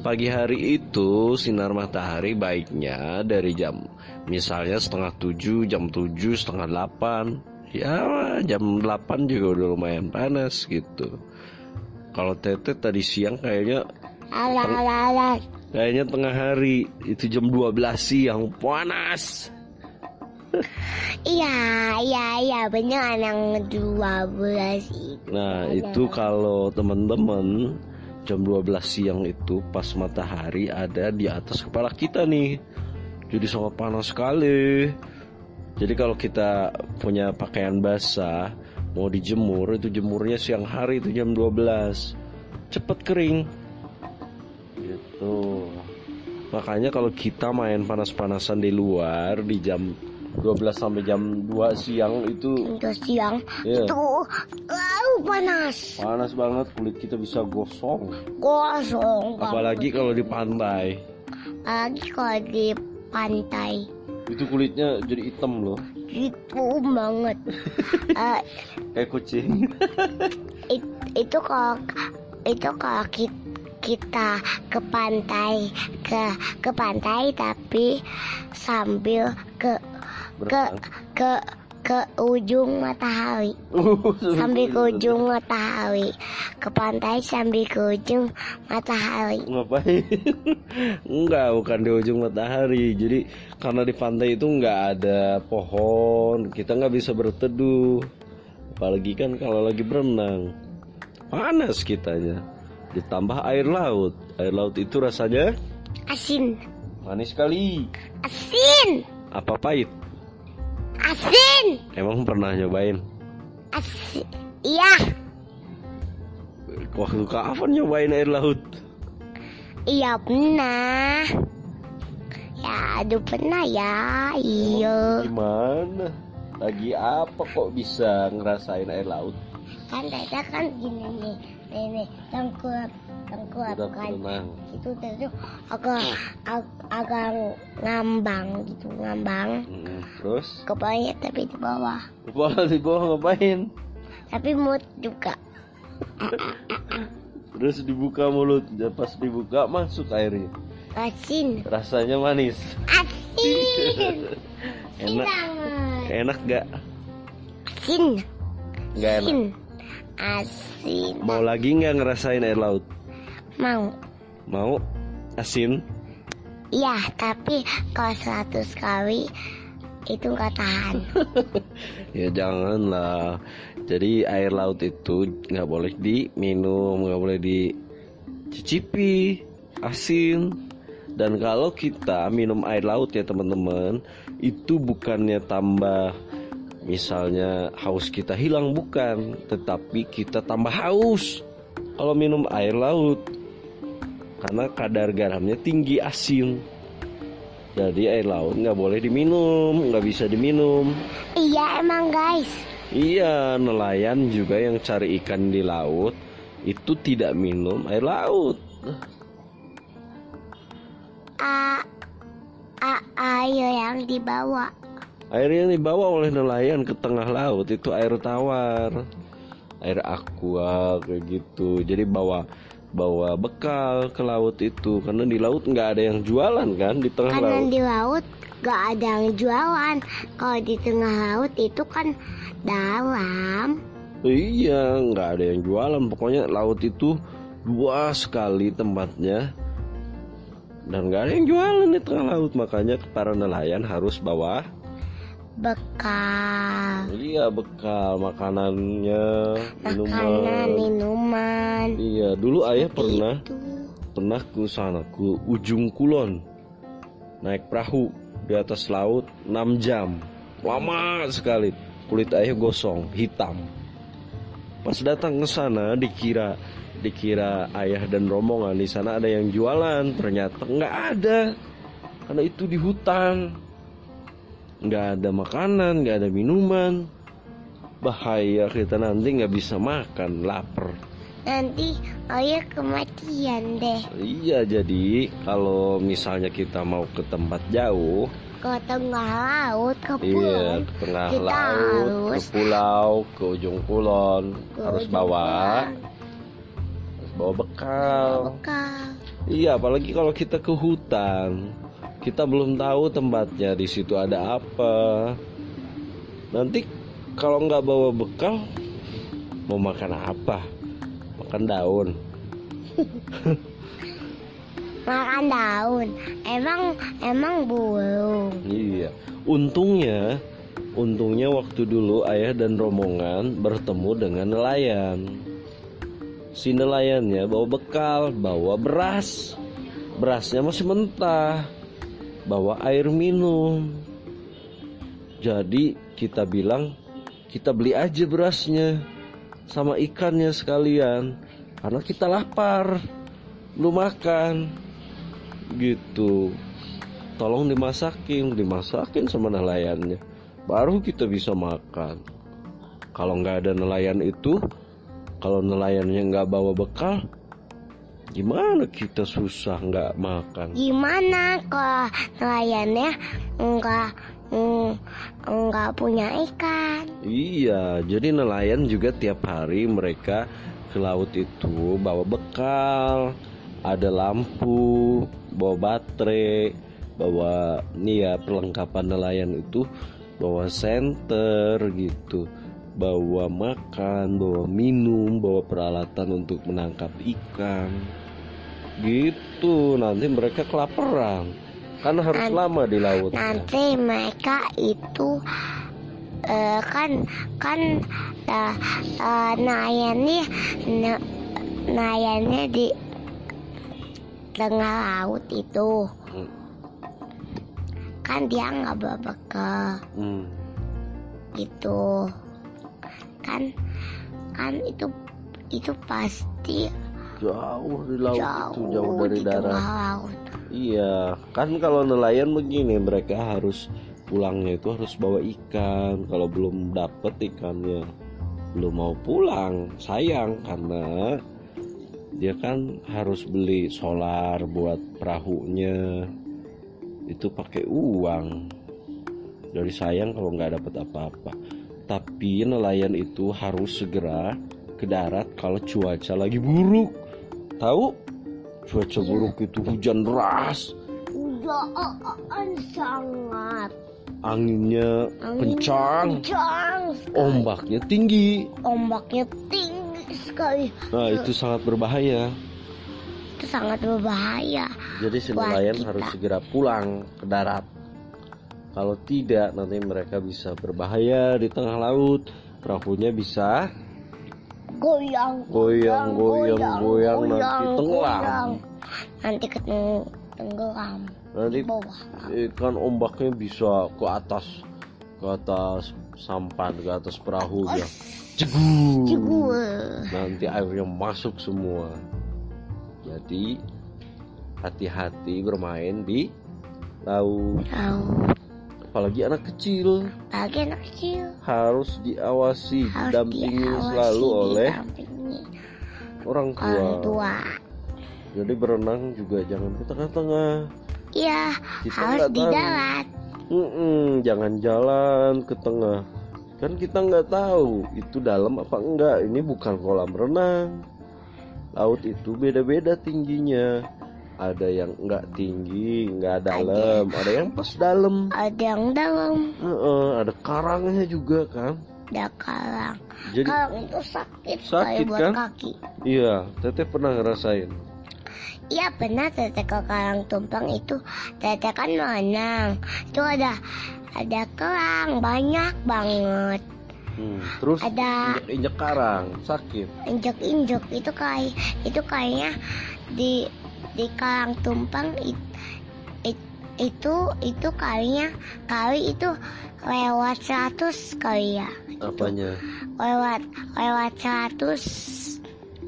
Pagi 0.00 0.32
hari 0.32 0.80
itu 0.80 1.36
sinar 1.36 1.76
matahari 1.76 2.32
baiknya 2.32 3.20
dari 3.20 3.52
jam 3.52 3.84
misalnya 4.24 4.80
setengah 4.80 5.12
tujuh, 5.20 5.68
jam 5.68 5.92
tujuh, 5.92 6.40
setengah 6.40 6.64
delapan. 6.64 7.36
Ya 7.68 8.40
jam 8.40 8.80
delapan 8.80 9.28
juga 9.28 9.46
udah 9.52 9.66
lumayan 9.76 10.08
panas 10.08 10.64
gitu. 10.64 11.20
Kalau 12.16 12.32
Tete 12.32 12.72
tadi 12.80 13.04
siang 13.04 13.36
kayaknya 13.36 13.84
alah. 14.32 15.36
kayaknya 15.68 16.04
tengah 16.08 16.32
hari 16.32 16.88
itu 17.04 17.28
jam 17.28 17.44
12 17.52 17.76
siang 18.00 18.48
panas. 18.56 19.52
Iya, 21.28 21.56
iya, 22.00 22.26
iya, 22.40 22.60
benar 22.72 23.20
yang 23.20 23.68
dua 23.68 24.24
belas 24.24 24.88
itu. 24.88 25.28
Nah 25.28 25.68
itu 25.68 26.08
kalau 26.08 26.72
teman-teman 26.72 27.76
jam 28.24 28.44
12 28.44 28.64
siang 28.84 29.24
itu 29.24 29.64
pas 29.72 29.84
matahari 29.96 30.68
ada 30.68 31.08
di 31.12 31.28
atas 31.28 31.64
kepala 31.64 31.92
kita 31.92 32.24
nih. 32.24 32.60
Jadi 33.28 33.46
sangat 33.48 33.76
panas 33.76 34.08
sekali. 34.08 34.88
Jadi 35.78 35.92
kalau 35.94 36.16
kita 36.16 36.74
punya 36.98 37.30
pakaian 37.30 37.78
basah 37.78 38.50
Mau 38.98 39.06
dijemur 39.06 39.78
itu 39.78 39.92
jemurnya 39.92 40.34
siang 40.34 40.66
hari 40.66 40.98
itu 40.98 41.14
jam 41.14 41.30
12 41.30 42.18
Cepet 42.72 42.98
kering. 43.04 43.38
Gitu. 44.76 45.36
Makanya 46.50 46.90
kalau 46.90 47.12
kita 47.12 47.52
main 47.52 47.84
panas-panasan 47.84 48.58
di 48.58 48.72
luar 48.72 49.44
di 49.44 49.56
jam 49.60 49.94
12 50.40 50.70
sampai 50.72 51.02
jam 51.02 51.20
2 51.44 51.74
siang 51.74 52.24
itu 52.24 52.52
Untuk 52.76 52.94
siang 52.96 53.42
ya, 53.62 53.84
itu 53.84 54.02
lalu 54.66 55.12
panas, 55.22 55.98
panas 55.98 56.32
banget 56.32 56.66
kulit 56.72 56.94
kita 56.96 57.14
bisa 57.14 57.42
gosong. 57.42 58.12
Gosong. 58.38 59.38
apalagi 59.38 59.90
kalau 59.90 60.10
di 60.10 60.22
pantai. 60.22 60.98
Apalagi 61.62 62.06
kalau 62.10 62.38
di 62.44 62.66
pantai. 63.08 63.72
Itu 64.28 64.44
kulitnya 64.44 65.00
jadi 65.02 65.32
hitam 65.32 65.64
loh. 65.64 65.80
Itu 66.06 66.80
banget. 66.80 67.38
Eh, 68.18 68.40
kayak 68.92 69.08
kucing. 69.08 69.70
it- 70.74 70.90
itu 71.14 71.38
kalau 71.38 71.78
itu 72.42 72.68
kalau 72.74 73.04
ki- 73.08 73.30
kita 73.78 74.42
ke 74.68 74.82
pantai 74.90 75.70
ke 76.02 76.34
ke 76.58 76.70
pantai 76.74 77.30
tapi 77.30 78.02
sambil 78.50 79.30
ke 79.56 79.78
ke 80.46 80.62
ke 81.18 81.32
ke 81.88 82.04
ujung 82.20 82.84
matahari 82.84 83.56
sambil 84.38 84.66
ke 84.68 84.80
ujung 84.92 85.30
matahari 85.30 86.12
ke 86.60 86.68
pantai 86.68 87.22
sambil 87.24 87.64
ke 87.64 87.96
ujung 87.96 88.28
matahari 88.68 89.40
ngapain? 89.46 90.04
Enggak 91.08 91.48
bukan 91.54 91.78
di 91.80 91.90
ujung 91.90 92.18
matahari. 92.28 92.92
Jadi 92.92 93.24
karena 93.56 93.82
di 93.88 93.94
pantai 93.96 94.36
itu 94.36 94.44
nggak 94.44 94.78
ada 94.98 95.40
pohon 95.46 96.52
kita 96.52 96.76
nggak 96.76 96.92
bisa 96.92 97.16
berteduh. 97.16 98.04
Apalagi 98.76 99.16
kan 99.16 99.40
kalau 99.40 99.64
lagi 99.64 99.80
berenang 99.80 100.52
panas 101.32 101.80
kitanya. 101.86 102.42
Ditambah 102.92 103.44
air 103.48 103.64
laut. 103.64 104.12
Air 104.36 104.52
laut 104.52 104.74
itu 104.76 105.00
rasanya 105.00 105.56
asin. 106.10 106.58
manis 107.00 107.32
sekali. 107.32 107.88
Asin. 108.20 109.08
Apa 109.32 109.56
pahit 109.56 109.88
asin. 111.02 111.66
Emang 111.94 112.26
pernah 112.26 112.54
nyobain? 112.54 112.98
Asin 113.74 114.26
iya. 114.64 114.92
Waktu 116.94 117.24
kapan 117.30 117.70
nyobain 117.74 118.14
air 118.14 118.28
laut? 118.28 118.60
Iya 119.86 120.18
pernah. 120.20 121.24
Ya 122.58 122.76
aduh 123.00 123.22
pernah 123.22 123.62
ya 123.62 124.34
iya. 124.38 125.22
Gimana? 125.22 126.10
Lagi 126.58 126.90
apa 126.90 127.42
kok 127.54 127.70
bisa 127.70 128.34
ngerasain 128.34 128.90
air 128.90 129.06
laut? 129.06 129.36
kan 129.88 130.04
Teta 130.12 130.44
kan 130.52 130.68
gini 130.76 131.08
nih 131.16 131.36
nih 131.72 131.84
nih 131.96 132.06
tengkurap 132.28 132.92
tengkurap 133.28 133.76
kan 133.92 134.10
itu 134.70 134.88
terus 134.96 135.32
agak 135.68 136.00
ag- 136.44 136.76
agak 136.88 137.26
ngambang 137.78 138.46
gitu 138.64 138.88
ngambang 138.94 139.64
Mm, 139.64 140.00
Terus? 140.18 140.64
kepalanya 140.64 141.12
tapi 141.18 141.44
di 141.44 141.56
bawah 141.56 142.00
Di 142.24 142.32
bawah, 142.32 142.64
di 142.64 142.78
bawah 142.78 143.02
ngapain? 143.14 143.68
tapi 144.28 144.50
mood 144.52 144.80
juga 144.98 145.36
Terus 147.48 147.82
dibuka 147.82 148.30
mulut. 148.30 148.62
Pas 148.94 149.10
dibuka 149.12 149.66
masuk 149.66 150.06
airnya. 150.10 150.46
asin 150.94 151.66
Rasanya 151.66 152.14
manis. 152.14 152.54
asin 152.86 154.14
Enak. 155.02 155.26
Enak 156.08 156.38
gak? 156.46 156.66
asin 157.66 158.22
Gak 158.94 159.12
enak. 159.16 159.26
asin 159.26 159.40
asin 160.16 161.14
Mau 161.18 161.40
lagi 161.40 161.74
nggak 161.74 161.98
ngerasain 161.98 162.42
air 162.42 162.54
laut? 162.54 162.84
Mau 163.60 163.92
Mau? 164.48 164.80
Asin? 165.36 165.84
iya 166.72 166.96
tapi 167.20 167.60
kalau 167.92 168.16
seratus 168.16 168.72
kali 168.78 169.28
itu 170.08 170.32
nggak 170.32 170.56
tahan 170.56 171.04
Ya 172.18 172.28
janganlah. 172.32 173.40
Jadi 173.88 174.24
air 174.24 174.52
laut 174.52 174.80
itu 174.84 175.28
nggak 175.48 175.68
boleh 175.68 175.92
diminum, 175.96 177.04
nggak 177.04 177.20
boleh 177.20 177.38
dicicipi, 177.40 179.44
asin. 179.80 180.52
Dan 181.18 181.40
kalau 181.40 181.72
kita 181.72 182.28
minum 182.30 182.62
air 182.68 182.84
laut 182.84 183.10
ya 183.12 183.24
teman-teman, 183.24 184.00
itu 184.38 184.78
bukannya 184.78 185.40
tambah 185.44 186.14
misalnya 186.84 187.72
haus 187.76 188.08
kita 188.08 188.32
hilang 188.32 188.72
bukan, 188.72 189.36
tetapi 189.48 190.08
kita 190.08 190.40
tambah 190.44 190.72
haus 190.72 191.42
kalau 191.96 192.14
minum 192.14 192.44
air 192.52 192.76
laut. 192.76 193.18
Karena 194.38 194.64
kadar 194.70 195.10
garamnya 195.10 195.58
tinggi 195.58 195.98
asin. 195.98 196.62
Jadi 197.78 198.10
air 198.10 198.26
laut 198.26 198.58
nggak 198.58 198.74
boleh 198.74 198.98
diminum, 198.98 199.90
nggak 199.90 200.02
bisa 200.02 200.26
diminum. 200.26 200.90
iya 201.38 201.78
emang 201.78 202.10
guys 202.10 202.50
Iya, 202.88 203.60
nelayan 203.60 204.32
juga 204.32 204.56
yang 204.56 204.80
cari 204.80 205.20
ikan 205.20 205.52
di 205.52 205.60
laut 205.60 206.16
itu 206.64 206.96
tidak 207.04 207.36
minum 207.36 207.84
air 207.84 208.00
laut. 208.00 208.56
A, 211.36 211.84
a, 212.80 212.94
air 213.44 213.68
yang 213.76 214.08
dibawa. 214.08 214.72
Air 215.28 215.52
yang 215.52 215.68
dibawa 215.68 216.16
oleh 216.16 216.32
nelayan 216.32 216.80
ke 216.80 216.96
tengah 216.96 217.28
laut 217.28 217.68
itu 217.68 217.92
air 217.92 218.16
tawar, 218.16 219.04
air 219.84 220.00
aqua 220.00 220.96
kayak 221.04 221.28
gitu. 221.28 221.84
Jadi 221.84 222.08
bawa 222.08 222.48
bawa 222.88 223.36
bekal 223.36 224.08
ke 224.08 224.22
laut 224.24 224.56
itu 224.64 225.04
karena 225.04 225.28
di 225.28 225.36
laut 225.36 225.68
nggak 225.68 225.96
ada 225.96 226.02
yang 226.08 226.24
jualan 226.24 226.68
kan 226.80 227.04
di 227.04 227.10
tengah 227.12 227.36
Karena 227.36 227.60
laut. 227.60 227.68
di 227.68 227.80
laut 227.84 228.24
gak 228.58 228.80
ada 228.96 229.06
yang 229.22 229.26
jualan. 229.38 229.96
Kalau 230.34 230.58
di 230.58 230.74
tengah 230.82 231.14
laut 231.14 231.52
itu 231.54 231.82
kan 231.86 232.06
dalam. 232.66 233.78
Iya, 234.26 234.98
nggak 234.98 235.28
ada 235.38 235.44
yang 235.54 235.60
jualan. 235.62 236.02
Pokoknya 236.10 236.50
laut 236.50 236.82
itu 236.82 237.14
luas 237.62 238.26
sekali 238.26 238.74
tempatnya 238.74 239.54
dan 240.88 241.12
nggak 241.12 241.22
ada 241.28 241.32
yang 241.38 241.46
jualan 241.46 241.88
di 241.94 242.00
tengah 242.02 242.24
laut. 242.34 242.52
Makanya 242.58 242.98
para 243.14 243.30
nelayan 243.30 243.86
harus 243.86 244.18
bawa 244.18 244.66
Bekal. 245.58 247.10
iya 247.18 247.50
bekal 247.50 248.14
makanannya, 248.22 249.26
Makanan, 249.82 249.98
minuman. 249.98 250.68
minuman. 250.78 251.88
Iya, 251.98 252.38
dulu 252.38 252.62
ayah 252.70 252.86
pernah 252.86 253.34
Itu. 253.42 253.58
pernah 254.14 254.38
ke 254.38 254.62
sana 254.70 255.02
ke 255.10 255.26
ujung 255.50 255.90
kulon 255.90 256.38
naik 257.42 257.66
perahu 257.66 258.10
di 258.46 258.54
atas 258.54 258.86
laut 258.86 259.26
6 259.46 259.82
jam 259.82 260.18
lama 260.62 261.26
sekali 261.30 261.70
kulit 262.06 262.30
ayah 262.34 262.54
gosong 262.54 263.06
hitam 263.14 263.58
pas 264.82 264.98
datang 265.02 265.38
ke 265.38 265.46
sana 265.46 265.94
dikira 265.94 266.58
dikira 266.98 267.70
ayah 267.78 268.06
dan 268.10 268.26
rombongan 268.26 268.74
di 268.74 268.90
sana 268.90 269.22
ada 269.22 269.30
yang 269.30 269.54
jualan 269.54 270.18
ternyata 270.18 270.66
nggak 270.66 270.94
ada 271.14 271.40
karena 272.26 272.42
itu 272.42 272.62
di 272.66 272.74
hutan 272.74 273.54
nggak 274.78 275.18
ada 275.18 275.30
makanan 275.34 276.06
nggak 276.06 276.16
ada 276.22 276.28
minuman 276.30 277.06
bahaya 277.98 278.70
kita 278.70 278.94
nanti 278.94 279.42
nggak 279.42 279.50
bisa 279.50 279.74
makan 279.76 280.46
lapar 280.46 280.94
Nanti 281.48 281.96
ayah 282.28 282.60
kematian 282.68 283.80
deh. 283.80 284.04
Iya, 284.20 284.68
jadi 284.68 285.32
kalau 285.48 285.96
misalnya 285.96 286.52
kita 286.52 286.84
mau 286.84 287.08
ke 287.08 287.24
tempat 287.24 287.64
jauh, 287.72 288.28
Ke 288.60 288.76
tengah 288.84 289.24
laut, 289.72 289.96
ke 289.96 290.12
iya, 290.28 290.34
pulau. 290.34 290.76
ke 290.84 290.92
tengah 291.00 291.28
Kita 291.32 291.40
laut, 291.48 292.04
ke 292.04 292.28
harus 292.36 292.46
pulau, 292.52 293.08
ke 293.32 293.42
ujung 293.56 293.78
kulon, 293.88 294.44
ke 294.76 294.80
harus 294.84 295.04
ujung 295.08 295.14
bawa, 295.14 295.48
pulau. 295.48 295.88
harus 297.16 297.32
bawa 297.32 297.52
bekal. 297.56 298.32
Bekal. 298.52 299.00
Iya, 299.48 299.70
apalagi 299.80 300.10
kalau 300.12 300.32
kita 300.36 300.60
ke 300.60 300.72
hutan, 300.76 301.72
kita 302.18 302.42
belum 302.42 302.74
tahu 302.74 303.10
tempatnya 303.14 303.78
di 303.78 303.86
situ 303.86 304.18
ada 304.18 304.58
apa. 304.58 305.32
Nanti 306.50 306.82
kalau 307.38 307.62
nggak 307.62 307.84
bawa 307.86 308.10
bekal, 308.10 308.58
mau 309.70 309.78
makan 309.78 310.12
apa? 310.16 310.58
Makan 311.38 311.62
daun. 311.68 312.08
Makan 315.08 315.44
daun. 315.48 316.08
Emang 316.44 316.92
emang 317.24 317.64
burung. 317.64 318.52
Iya, 318.68 319.08
untungnya, 319.48 320.36
untungnya 320.92 321.48
waktu 321.48 321.88
dulu 321.88 322.28
ayah 322.28 322.52
dan 322.52 322.76
rombongan 322.76 323.56
bertemu 323.56 324.10
dengan 324.18 324.46
nelayan. 324.52 325.18
Si 326.52 326.74
nelayannya 326.76 327.48
bawa 327.48 327.66
bekal, 327.78 328.34
bawa 328.36 328.76
beras, 328.76 329.56
berasnya 330.20 330.60
masih 330.60 330.84
mentah, 330.84 331.64
bawa 332.48 332.80
air 332.88 333.06
minum. 333.12 333.92
Jadi 335.38 335.94
kita 336.16 336.48
bilang 336.48 336.96
kita 337.52 337.70
beli 337.70 337.94
aja 337.94 338.24
berasnya 338.24 338.98
sama 339.68 340.00
ikannya 340.00 340.50
sekalian, 340.50 341.36
karena 341.78 342.00
kita 342.00 342.24
lapar, 342.26 342.98
lu 343.76 343.92
makan, 343.92 344.72
gitu. 345.76 346.50
Tolong 347.38 347.70
dimasakin 347.70 348.56
dimasakin 348.58 349.30
sama 349.30 349.52
nelayannya. 349.52 350.18
Baru 350.66 350.98
kita 350.98 351.28
bisa 351.30 351.54
makan. 351.54 352.18
Kalau 353.14 353.38
nggak 353.38 353.62
ada 353.62 353.72
nelayan 353.78 354.18
itu 354.24 354.58
kalau 355.38 355.62
nelayannya 355.62 356.34
nggak 356.34 356.50
bawa 356.50 356.74
bekal 356.74 357.22
gimana 358.32 358.84
kita 358.88 359.24
susah 359.24 359.80
nggak 359.80 360.12
makan 360.20 360.76
Gimana 360.76 361.62
kalau 361.72 362.08
nelayannya 362.40 363.10
enggak 363.56 364.12
mm, 364.52 364.90
enggak 365.48 365.90
punya 365.96 366.28
ikan? 366.48 367.04
iya 367.24 368.04
jadi 368.04 368.32
nelayan 368.36 368.84
juga 368.84 369.12
tiap 369.16 369.40
hari 369.48 369.88
mereka 369.88 370.44
ke 370.92 370.98
laut 371.00 371.32
itu 371.36 372.00
bawa 372.00 372.24
bekal 372.24 373.32
ada 373.84 374.08
lampu 374.12 375.24
bawa 375.56 375.76
baterai 375.76 376.72
bawa 377.18 377.82
nih 377.98 378.24
ya 378.24 378.32
perlengkapan 378.38 379.04
nelayan 379.10 379.50
itu 379.58 379.82
bawa 380.38 380.70
senter 380.70 381.82
gitu 381.98 382.46
bawa 382.98 383.46
makan 383.46 384.42
bawa 384.42 384.66
minum 384.66 385.38
bawa 385.38 385.62
peralatan 385.62 386.42
untuk 386.42 386.58
menangkap 386.66 387.14
ikan. 387.22 387.94
Gitu 388.98 389.94
nanti 389.94 390.26
mereka 390.26 390.66
kelaparan. 390.66 391.54
Kan 392.02 392.18
harus 392.18 392.50
Nan- 392.50 392.58
lama 392.58 392.82
di 392.90 392.98
laut. 392.98 393.30
Nanti 393.30 393.94
mereka 393.94 394.66
itu 394.74 395.38
eh, 396.42 396.82
kan 396.82 397.22
kan 397.62 398.02
uh, 398.50 398.74
uh, 399.22 399.52
nelayannya 399.54 400.42
ne- 400.90 401.24
nelayannya 401.86 402.62
di 402.66 402.86
tengah 404.58 405.22
laut 405.22 405.46
itu. 405.54 406.10
Hmm. 406.34 406.50
kan 408.28 408.44
dia 408.44 408.68
nggak 408.68 408.96
bawa 409.00 409.16
bekal. 409.24 409.86
Hmm. 410.18 410.44
gitu 411.56 412.28
kan 413.48 413.62
kan 414.52 414.76
itu 414.84 415.08
itu 415.72 415.96
pasti 416.04 416.92
jauh 417.40 418.04
di 418.04 418.16
laut 418.20 418.36
jauh, 418.36 418.72
itu 418.76 418.80
jauh 418.92 419.16
dari 419.24 419.40
darat 419.40 419.72
laut 419.80 420.36
Iya, 420.68 421.32
kan 421.56 421.80
kalau 421.80 422.04
nelayan 422.04 422.52
begini 422.52 423.00
mereka 423.00 423.56
harus 423.56 423.88
pulangnya 424.28 424.76
itu 424.76 424.92
harus 424.92 425.16
bawa 425.16 425.40
ikan. 425.40 426.28
Kalau 426.28 426.44
belum 426.44 426.92
dapet 426.92 427.32
ikannya, 427.40 428.04
belum 428.76 428.92
mau 428.92 429.16
pulang, 429.24 429.88
sayang 429.96 430.60
karena 430.68 431.40
dia 432.36 432.52
kan 432.60 433.00
harus 433.08 433.48
beli 433.48 433.88
solar 433.88 434.60
buat 434.68 435.00
perahunya. 435.16 436.28
Itu 437.24 437.48
pakai 437.48 437.88
uang. 437.88 438.68
Dari 439.72 439.92
sayang 439.92 440.36
kalau 440.36 440.52
nggak 440.52 440.76
dapet 440.76 440.94
apa-apa. 441.00 441.52
Tapi 442.08 442.64
nelayan 442.64 443.12
itu 443.12 443.52
harus 443.52 444.00
segera 444.00 444.56
ke 444.96 445.04
darat 445.04 445.44
kalau 445.60 445.76
cuaca 445.84 446.34
lagi 446.34 446.56
buruk. 446.56 447.12
Tahu? 447.76 448.16
Cuaca 448.88 449.20
buruk 449.20 449.60
itu 449.60 449.84
hujan 449.84 450.24
deras, 450.24 450.96
Udah 451.36 451.84
sangat 452.96 453.92
anginnya 454.40 455.28
Anginnya 455.44 455.76
kencang, 455.76 456.28
kencang 456.40 457.00
sekali. 457.20 457.36
ombaknya 457.36 457.98
tinggi. 458.08 458.48
ombaknya 458.80 459.44
tinggi 459.68 460.24
sekali 460.32 460.88
Nah, 461.12 461.28
itu 461.36 461.52
sangat 461.52 461.84
berbahaya. 461.84 462.48
itu 463.60 463.66
sangat 463.68 464.00
berbahaya 464.00 464.88
Jadi 465.20 465.36
si 465.42 465.50
nelayan 465.52 466.00
harus 466.00 466.24
segera 466.32 466.64
pulang 466.72 467.28
ke 467.36 467.44
darat. 467.44 467.97
Kalau 468.98 469.14
tidak, 469.22 469.78
nanti 469.78 470.02
mereka 470.02 470.42
bisa 470.42 470.74
berbahaya 470.74 471.54
di 471.54 471.70
tengah 471.70 472.02
laut. 472.02 472.50
Perahunya 472.82 473.30
bisa 473.30 473.86
goyang 474.98 475.62
goyang, 475.70 476.34
goyang, 476.34 476.98
goyang, 476.98 477.38
nanti 477.46 477.86
tenggelam. 477.94 478.68
nanti 479.38 479.66
keteng 479.70 480.26
tenggelam 480.58 481.30
Nanti 481.54 481.78
ikan 482.66 482.98
ombaknya 482.98 483.54
bisa 483.54 484.10
ke 484.18 484.26
atas, 484.26 484.66
ke 485.38 485.46
atas 485.46 486.10
sampan, 486.34 486.98
ke 486.98 487.06
atas 487.06 487.38
perahunya. 487.38 488.02
Cegur. 488.58 489.30
Cigur. 489.30 489.94
nanti 490.34 490.66
airnya 490.66 491.06
masuk 491.06 491.54
semua. 491.62 492.10
Jadi 493.22 493.78
hati-hati 494.82 495.62
bermain 495.62 496.26
di 496.26 496.50
laut, 497.22 497.86
tahu 497.86 498.57
apalagi 499.18 499.50
anak 499.50 499.66
kecil 499.66 500.30
bagi 500.54 500.78
anak 500.86 501.02
kecil 501.10 501.50
harus 501.66 502.22
diawasi, 502.22 503.10
harus 503.10 503.34
didampingi 503.34 503.82
diawasi, 503.82 504.06
selalu 504.14 504.46
oleh 504.46 504.90
didampingi 504.94 505.58
orang 506.46 506.68
tua. 506.70 506.86
orang 506.86 507.14
tua. 507.26 507.54
Jadi 508.54 508.72
berenang 508.78 509.22
juga 509.34 509.58
jangan 509.66 509.90
ke 509.98 510.02
tengah-tengah. 510.06 510.72
Iya, 511.34 511.62
Kita 512.06 512.20
harus 512.30 512.46
di 512.54 512.62
darat. 512.62 513.26
Mm-mm, 513.66 514.46
jangan 514.46 514.72
jalan 514.78 515.54
ke 515.66 515.74
tengah. 515.82 516.22
Kan 516.78 516.94
kita 516.94 517.18
nggak 517.18 517.50
tahu 517.50 518.06
itu 518.14 518.38
dalam 518.38 518.78
apa 518.78 519.02
enggak. 519.02 519.42
Ini 519.50 519.66
bukan 519.66 519.98
kolam 519.98 520.30
renang. 520.30 521.02
Laut 521.90 522.22
itu 522.22 522.54
beda-beda 522.54 523.18
tingginya. 523.18 524.06
Ada 524.58 524.90
yang 524.90 525.14
nggak 525.16 525.54
tinggi, 525.54 526.26
nggak 526.28 526.66
dalam. 526.66 527.30
Ada 527.30 527.50
yang 527.54 527.68
pas 527.70 527.90
dalam. 527.94 528.36
Ada 528.50 528.82
yang 528.82 529.02
dalam, 529.14 529.70
Heeh, 529.78 530.26
ada 530.36 530.52
karangnya 530.60 531.24
juga 531.24 531.62
kan. 531.64 531.94
ada 532.28 532.50
karang. 532.60 533.16
Jadi 533.56 533.64
Karang 533.64 533.94
itu 534.04 534.18
sakit, 534.20 534.78
Sakit, 534.84 535.24
buat 535.24 535.40
kan? 535.40 535.52
kaki. 535.56 535.92
iya, 536.26 536.66
Teteh 536.78 537.06
pernah 537.06 537.32
ngerasain. 537.32 537.88
Iya 538.88 539.12
pernah 539.14 539.48
teteh 539.48 539.84
ke 539.84 539.98
karang 540.02 540.44
tumpeng 540.44 540.88
itu 540.90 541.16
teteh 541.56 541.92
kan 541.92 542.08
berenang. 542.08 542.96
Itu 543.28 543.40
ada 543.40 543.76
ada 544.34 544.62
kerang 544.76 545.40
banyak 545.40 545.92
banget. 546.04 546.82
Hmm, 547.32 547.62
terus 547.78 548.02
Ada- 548.02 548.58
injek 548.66 548.98
karang, 548.98 549.54
sakit. 549.62 550.08
Injek-injek 550.26 551.04
itu 551.08 551.30
kayak 551.30 551.70
itu 552.02 552.20
kayaknya 552.26 552.74
di 553.30 553.68
di 554.18 554.26
karang 554.34 554.74
tumpeng 554.82 555.30
it, 555.38 555.54
it- 556.44 556.66
itu 556.98 557.34
itu 557.62 557.88
kalinya 557.94 558.50
kali 558.84 559.30
itu 559.30 559.46
lewat 560.02 560.58
100 560.58 561.14
kali 561.38 561.78
ya. 561.78 561.86
Apanya? 562.18 562.74
Lewat 563.14 563.62
lewat 563.94 564.32
100 564.34 564.98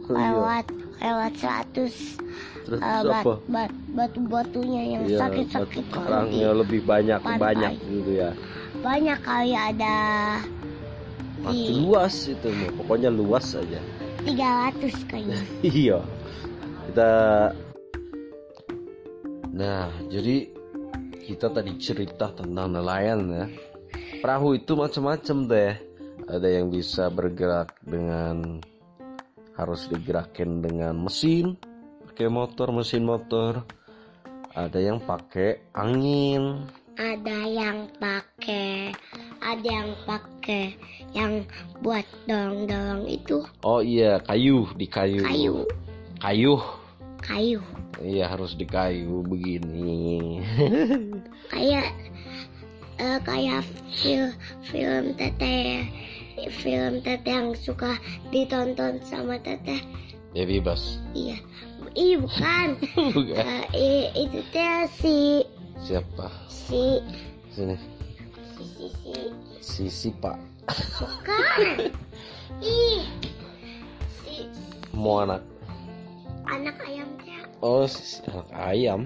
Oh, 0.02 0.18
iya. 0.18 0.26
lewat 0.26 0.66
lewat 0.98 1.32
100 1.38 2.18
Terus 2.66 2.80
eh, 2.82 3.00
bat, 3.06 3.22
apa? 3.22 3.34
bat- 3.46 3.78
batu-batunya 3.94 4.82
yang 4.90 5.02
Iya, 5.06 5.18
sakit-sakit 5.22 5.84
batu 5.86 5.94
karangnya 5.96 6.50
lebih 6.50 6.82
banyak 6.82 7.18
pantai. 7.22 7.38
banyak 7.40 7.72
gitu 7.86 8.10
ya. 8.18 8.30
banyak 8.82 9.18
kali 9.22 9.52
ada 9.54 9.96
Makin 11.40 11.54
di 11.54 11.72
luas 11.78 12.26
itu. 12.26 12.48
Pokoknya 12.74 13.08
luas 13.08 13.54
aja. 13.54 13.78
300 14.26 14.98
kayaknya 15.06 15.38
iya. 15.62 15.98
Kita 16.90 17.10
Nah, 19.50 19.90
jadi 20.06 20.46
kita 21.26 21.50
tadi 21.50 21.74
cerita 21.78 22.30
tentang 22.34 22.74
nelayan 22.74 23.20
ya. 23.30 23.46
Perahu 24.22 24.58
itu 24.58 24.74
macam-macam 24.78 25.36
deh. 25.46 25.74
Ada 26.30 26.48
yang 26.60 26.70
bisa 26.70 27.10
bergerak 27.10 27.74
dengan 27.82 28.60
harus 29.56 29.90
digerakin 29.90 30.62
dengan 30.62 30.94
mesin, 30.96 31.58
pakai 32.06 32.28
motor, 32.30 32.70
mesin 32.70 33.02
motor. 33.04 33.64
Ada 34.54 34.78
yang 34.82 34.98
pakai 35.02 35.70
angin. 35.74 36.66
ada 37.00 37.38
yang 37.48 37.88
pakai 37.96 38.92
ada 39.40 39.64
yang 39.64 39.88
pakai 40.04 40.76
yang 41.16 41.48
buat 41.80 42.04
dorong-dorong 42.28 43.08
itu 43.08 43.40
Oh 43.64 43.80
iya, 43.80 44.20
kayu 44.20 44.68
di 44.76 44.84
kayu. 44.84 45.24
kayu 45.24 45.56
Kayu. 46.20 46.60
Kayu 47.20 47.60
Iya 48.00 48.32
harus 48.32 48.56
di 48.56 48.64
kayu 48.64 49.20
begini. 49.22 50.40
kayak 51.52 51.92
eh, 52.96 53.18
kayak 53.20 53.60
film 53.92 54.32
film 54.64 55.04
teteh 55.14 55.84
film 56.64 57.00
teteh 57.00 57.28
yang 57.28 57.52
suka 57.54 58.00
ditonton 58.28 58.96
sama 59.04 59.36
teteh 59.38 59.84
ya 60.32 60.44
bebas. 60.44 60.96
iya 61.12 61.36
Ih 61.90 62.14
bukan 62.16 62.78
Bukan. 63.16 63.34
Eh, 63.34 63.64
i- 63.74 64.10
itu 64.14 64.40
teh 64.48 64.86
si 64.94 65.42
Siapa? 65.82 66.30
si 66.46 67.02
Sini. 67.50 67.74
si 68.54 68.64
si 68.64 68.86
si 68.94 69.14
Sisi 69.60 70.08
Pak. 70.14 70.38
bukan 71.02 71.90
ih 72.62 73.02
si 74.22 74.46
Mau 74.92 75.20
anak. 75.20 75.42
anak 76.46 76.76
ayam 76.82 76.99
teh 76.99 76.99
Oh, 77.60 77.84
si- 77.84 78.24
anak 78.24 78.48
ayam. 78.56 79.00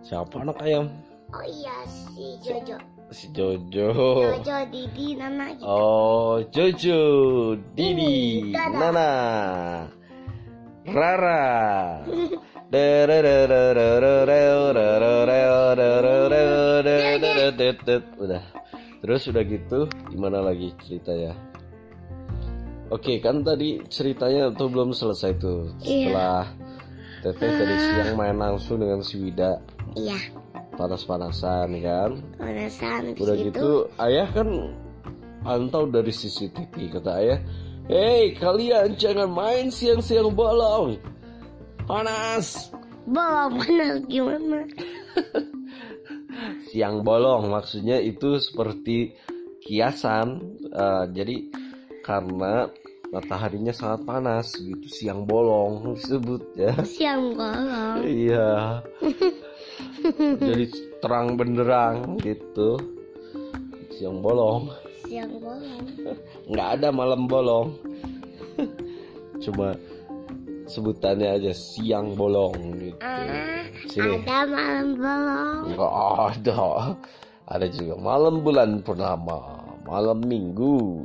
Siapa 0.00 0.40
anak 0.40 0.56
ayam? 0.64 0.88
oh 1.30 1.46
iya 1.46 1.76
si 1.86 2.34
Jojo 2.42 2.74
Si 3.14 3.26
Jojo. 3.30 3.90
Jojo 3.94 4.56
Didi 4.70 5.14
Nana 5.14 5.54
gitu 5.54 5.66
Oh, 5.66 6.42
Jojo, 6.50 7.00
Didi, 7.74 8.50
Dada. 8.54 8.78
Nana, 8.90 9.10
Rara. 10.90 11.46
Udah. 18.20 18.42
Terus 19.00 19.22
udah 19.32 19.42
gitu, 19.48 19.78
gimana 20.12 20.38
lagi 20.44 20.70
cerita 20.86 21.10
ya? 21.10 21.34
Oke, 22.90 23.18
kan 23.22 23.42
tadi 23.46 23.82
ceritanya 23.86 24.50
tuh 24.54 24.66
belum 24.70 24.90
selesai 24.94 25.38
tuh. 25.38 25.72
Iya. 25.82 26.10
Setelah 26.10 26.44
Teteh 27.20 27.50
tadi 27.52 27.76
siang 27.76 28.16
main 28.16 28.36
langsung 28.40 28.80
dengan 28.80 29.04
si 29.04 29.20
Wida 29.20 29.60
iya 29.92 30.16
panas-panasan 30.80 31.76
kan. 31.84 32.10
panasan 32.40 33.12
Udah 33.20 33.36
gitu 33.36 33.92
ayah 34.00 34.28
kan 34.32 34.48
pantau 35.44 35.84
dari 35.84 36.08
CCTV 36.08 36.96
kata 36.96 37.10
ayah, 37.20 37.38
"Hei, 37.92 38.32
kalian 38.32 38.96
jangan 38.96 39.28
main 39.28 39.68
siang-siang 39.68 40.32
bolong. 40.32 40.96
Panas." 41.84 42.72
bawa 43.10 43.50
panas 43.50 44.06
gimana 44.06 44.62
Siang 46.70 47.02
bolong 47.02 47.50
maksudnya 47.50 47.98
itu 47.98 48.38
seperti 48.38 49.18
kiasan. 49.66 50.38
eh, 50.70 51.04
jadi 51.10 51.36
karena 52.06 52.70
mataharinya 53.10 53.70
sangat 53.70 54.00
panas 54.04 54.54
gitu, 54.54 54.86
siang 54.86 55.22
bolong 55.22 55.82
disebut 55.98 56.42
ya. 56.54 56.72
siang 56.82 57.34
bolong 57.34 58.02
Iya. 58.02 58.80
jadi 60.40 60.64
terang 61.00 61.34
benderang 61.34 62.18
gitu. 62.18 62.78
Siang 63.90 64.20
bolong. 64.20 64.70
siang 65.04 65.32
bolong 65.36 65.82
nggak 66.54 66.68
ada 66.78 66.88
malam 66.88 67.26
bolong 67.26 67.74
cuma 69.42 69.74
sebutannya 70.64 71.34
aja 71.34 71.50
siang 71.50 72.14
bolong 72.14 72.54
gitu 72.78 72.94
ah 73.02 73.66
sini 73.90 74.22
ada 74.22 74.46
malam 74.46 74.86
bolong 74.94 75.60
nggak 75.74 75.94
ada 76.30 76.62
ada 77.50 77.66
juga 77.74 77.94
malam 77.98 78.38
bulan 78.38 78.78
purnama 78.86 79.58
malam 79.82 80.22
minggu 80.22 81.02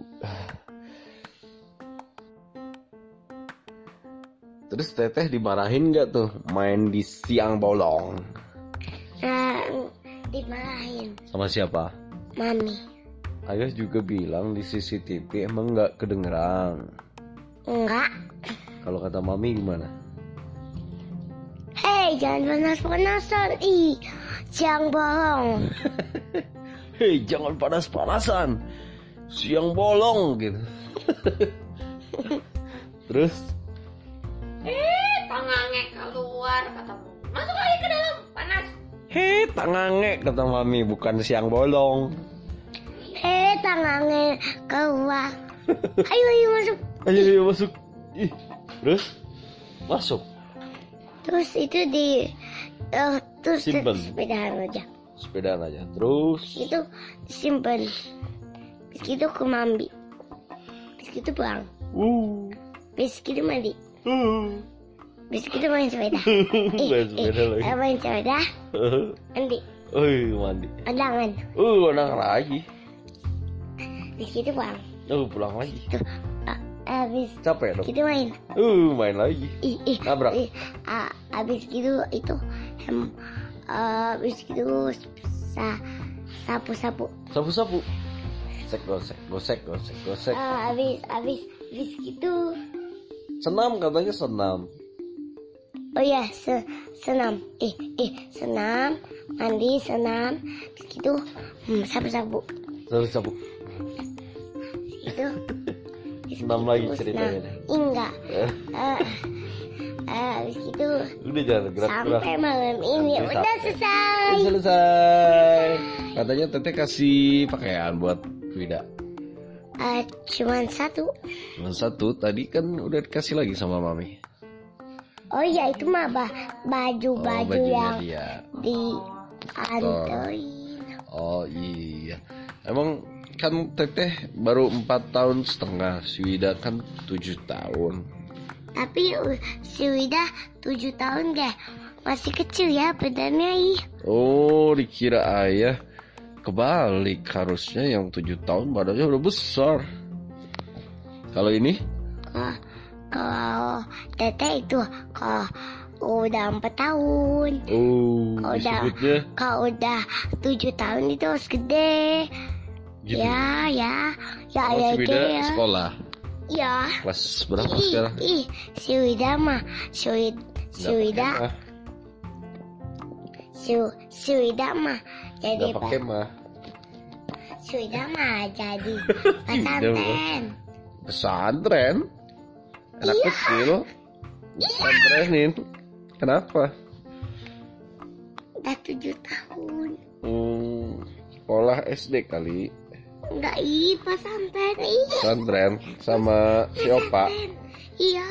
terus 4.75 4.91
teteh 4.91 5.31
dimarahin 5.31 5.95
nggak 5.95 6.11
tuh? 6.11 6.27
Main 6.51 6.91
di 6.91 6.99
siang 6.99 7.63
bolong. 7.63 8.19
Nah 9.23 9.63
dimarahin. 10.35 11.15
Sama 11.31 11.47
siapa? 11.47 11.95
Mami. 12.35 12.75
Ayah 13.47 13.71
juga 13.71 14.03
bilang 14.03 14.51
di 14.51 14.59
CCTV 14.59 15.47
emang 15.47 15.71
nggak 15.71 15.95
kedengeran. 15.95 16.91
Enggak. 17.63 18.11
Kalau 18.83 18.99
kata 18.99 19.23
mami 19.23 19.55
gimana? 19.55 19.88
Hei 21.79 22.19
jangan 22.19 22.59
panas-panasan. 22.59 23.49
Ih 23.63 23.95
siang 24.51 24.91
bolong. 24.91 25.71
Hei 26.99 27.23
jangan 27.23 27.55
panas-panasan. 27.55 28.59
Siang 29.31 29.71
bolong 29.71 30.35
gitu. 30.43 30.59
Terus 33.07 33.54
keluar 36.15 36.63
kata 36.71 36.93
Masuk 37.36 37.56
lagi 37.60 37.78
ke 37.84 37.88
dalam, 37.91 38.15
panas. 38.32 38.65
Hei 39.12 39.43
tangange 39.51 40.12
kata 40.23 40.43
mami 40.47 40.88
bukan 40.88 41.19
siang 41.19 41.51
bolong. 41.51 42.15
Hei 43.12 43.60
tangannya 43.60 44.39
keluar. 44.71 45.36
Ayo 46.13 46.25
ayo 46.32 46.47
masuk. 46.56 46.78
Ayo 47.04 47.19
ayo 47.19 47.41
masuk. 47.43 47.71
Ih, 48.15 48.32
Terus? 48.80 49.04
Masuk. 49.91 50.23
Terus 51.28 51.49
itu 51.60 51.80
di 51.91 52.32
eh, 52.95 53.19
terus 53.43 53.67
Simpen. 53.67 53.99
sepedaan 53.99 54.63
aja. 54.71 54.88
Sepedaan 55.19 55.60
aja. 55.67 55.84
Terus? 55.99 56.43
Itu 56.56 56.80
simpen. 57.28 57.91
Gitu 59.04 59.28
ke 59.28 59.43
mandi 59.43 59.91
bis 60.95 61.12
gitu 61.12 61.36
pulang. 61.36 61.67
Uh, 61.91 62.47
bis 62.95 63.19
gitu 63.19 63.43
mandi. 63.43 63.75
Uh. 64.08 64.63
Bis 65.25 65.43
gitu 65.43 65.67
main 65.67 65.89
sepeda 65.89 66.21
Main 66.91 67.07
sepeda 67.09 67.43
lagi. 67.49 67.61
eh, 67.63 67.75
main 67.75 67.95
sepeda 67.97 68.38
mandi 69.33 69.57
Oi 69.91 70.17
mandi 70.31 70.67
undangan 70.85 71.31
Uh 71.55 71.89
anak 71.89 72.13
lagi 72.13 72.59
bis 74.15 74.29
gitu 74.31 74.51
pulang 74.51 74.79
Oh 75.05 75.25
pulang 75.27 75.53
lagi 75.55 75.77
tuh 75.88 76.01
eh, 76.47 76.57
eh, 76.85 76.99
abis 77.05 77.29
Capek 77.41 77.77
dong. 77.77 77.85
gitu 77.85 78.01
main 78.01 78.31
Uh, 78.55 78.93
main 78.93 79.13
lagi. 79.13 79.45
ih 79.59 79.75
ih 79.83 79.97
Nabrak. 80.01 80.33
ih, 80.33 80.49
ah, 80.85 81.09
abis 81.33 81.67
gitu 81.67 82.01
itu 82.09 82.35
hem 82.85 83.09
eh, 83.65 84.15
abis 84.15 84.41
gitu 84.41 84.89
sa 85.51 85.75
sapu 86.45 86.71
sapu 86.71 87.05
Sapu-sapu. 87.29 87.83
Gosek, 88.65 88.81
gosek, 88.88 89.17
gosek, 89.29 89.59
gosek, 89.61 89.95
gosek. 90.03 90.33
Ah, 90.33 90.71
abis 90.71 90.97
abis 91.05 91.39
abis 91.69 91.89
gitu 92.01 92.55
Senam 93.38 93.77
katanya 93.77 94.09
senam. 94.09 94.65
Oh 95.95 96.03
ya 96.03 96.23
se 96.29 96.60
senam 96.97 97.39
ih 97.58 97.71
ih 97.95 98.12
senam 98.29 98.99
mandi 99.34 99.79
senam 99.79 100.38
abis 100.69 100.86
gitu 100.89 101.13
hmm, 101.65 101.84
sapu 101.86 102.08
sapu 102.08 102.39
Sapu-sapu. 102.86 103.31
itu 105.01 105.25
Senam 106.36 106.62
lagi 106.63 106.86
ceritanya. 106.93 107.39
deh. 107.39 107.53
enggak 107.67 108.12
Eh, 108.27 108.49
Eh, 108.71 108.99
eh, 110.05 110.31
abis 110.38 110.55
gitu 110.60 110.89
udah 111.23 111.43
jangan 111.43 111.71
gerak-gerak. 111.71 112.21
sampai 112.21 112.36
malam 112.38 112.77
ini 112.77 113.13
Sampai 113.15 113.25
udah 113.31 113.41
sampai. 113.41 113.58
selesai 113.63 114.38
Selesai. 114.38 115.65
Katanya 116.13 116.45
Teteh 116.47 116.73
kasih 116.73 117.19
pakaian 117.47 117.93
buat 117.95 118.19
Wida. 118.53 118.81
Eh, 119.75 120.01
cuman 120.29 120.69
satu 120.69 121.10
Cuma 121.58 121.71
satu, 121.71 122.13
tadi 122.13 122.45
kan 122.45 122.63
udah 122.69 123.01
dikasih 123.01 123.36
lagi 123.36 123.51
sama 123.51 123.81
Mami. 123.81 124.21
Oh 125.35 125.43
iya 125.43 125.69
itu 125.69 125.83
mah 125.85 126.07
ba- 126.07 126.31
baju 126.63 127.11
Oh, 127.11 127.19
baju 127.19 127.49
bajunya 127.51 127.75
yang 127.75 127.95
dia. 127.99 128.27
di 128.57 128.77
antoin 129.53 130.43
Oh 131.11 131.43
iya. 131.45 132.19
Emang 132.61 132.99
kan 133.35 133.71
Teteh 133.71 134.31
baru 134.31 134.67
empat 134.67 135.11
tahun 135.11 135.43
setengah, 135.43 136.03
si 136.03 136.23
Wida 136.23 136.55
kan 136.55 136.79
tujuh 137.05 137.35
tahun. 137.45 138.03
tapi 138.71 139.15
uh, 139.15 139.35
si 139.61 139.87
Wida 139.87 140.19
tujuh 140.59 140.91
tahun 140.95 141.31
deh 141.31 141.53
masih 142.03 142.31
kecil 142.33 142.67
ya 142.67 142.91
badannya 142.91 143.51
ih 143.71 143.79
Oh, 144.03 144.75
dikira 144.75 145.23
ayah 145.47 145.79
kebalik 146.43 147.23
harusnya 147.25 147.87
yang 147.87 148.11
tujuh 148.11 148.35
tahun 148.43 148.69
badannya 148.69 149.07
udah 149.07 149.21
besar. 149.21 149.79
Kalau 151.31 151.49
ini? 151.49 151.79
Kalau- 152.27 152.59
kalau 153.15 153.80
teteh 154.13 154.60
itu 154.60 154.80
kalau 155.15 155.47
udah 156.04 156.51
empat 156.51 156.73
tahun. 156.75 157.51
Oh, 157.71 158.36
Kalau 158.36 158.54
udah- 158.60 159.23
kalau 159.34 159.58
udah 159.65 159.99
tujuh 160.41 160.71
tahun 160.75 161.04
itu 161.10 161.23
harus 161.23 161.47
gede. 161.47 162.28
Gitu. 163.06 163.21
ya 163.21 163.71
ya. 163.71 164.12
Ya 164.51 164.63
Oh, 164.65 164.75
ya 164.75 164.89
si 164.91 164.99
Wida 164.99 165.15
ya. 165.15 165.43
sekolah? 165.47 165.89
Ya. 166.45 166.75
Kelas 166.99 167.21
berapa 167.47 167.71
ih, 167.71 167.86
sekarang? 167.88 168.13
ih 168.19 168.43
si 168.75 168.91
Wida 168.95 169.32
mah 169.36 169.62
si 169.89 170.06
Wida 170.10 170.41
si 170.69 170.91
Wida 170.91 171.30
si, 173.51 173.73
si 174.12 174.32
Wida 174.36 174.67
mah 174.75 174.99
jadi 175.39 175.71
Nggak 175.71 175.78
pakai 175.80 175.99
mah. 176.01 176.28
si 177.62 177.73
Wida 177.78 178.04
mah 178.10 178.45
jadi 178.51 178.95
Iya, 179.06 179.41
pesantren. 179.47 180.43
Pesantren? 181.01 181.95
Anak 182.97 183.15
Iya. 183.15 183.25
kecil? 183.27 183.69
Pesantrenin? 184.55 185.51
Kenapa? 186.15 186.71
udah 188.55 188.77
tujuh 188.81 189.13
tahun 189.21 189.93
Hmm, 190.25 191.05
sekolah 191.31 191.86
SD 191.86 192.25
kali. 192.25 192.73
enggak 193.27 193.58
ih 193.58 193.93
pesantren 194.01 194.73
Pesantren 195.08 195.71
sama 195.99 196.38
si 196.73 196.89
Opa. 196.89 197.29
iya 197.97 198.25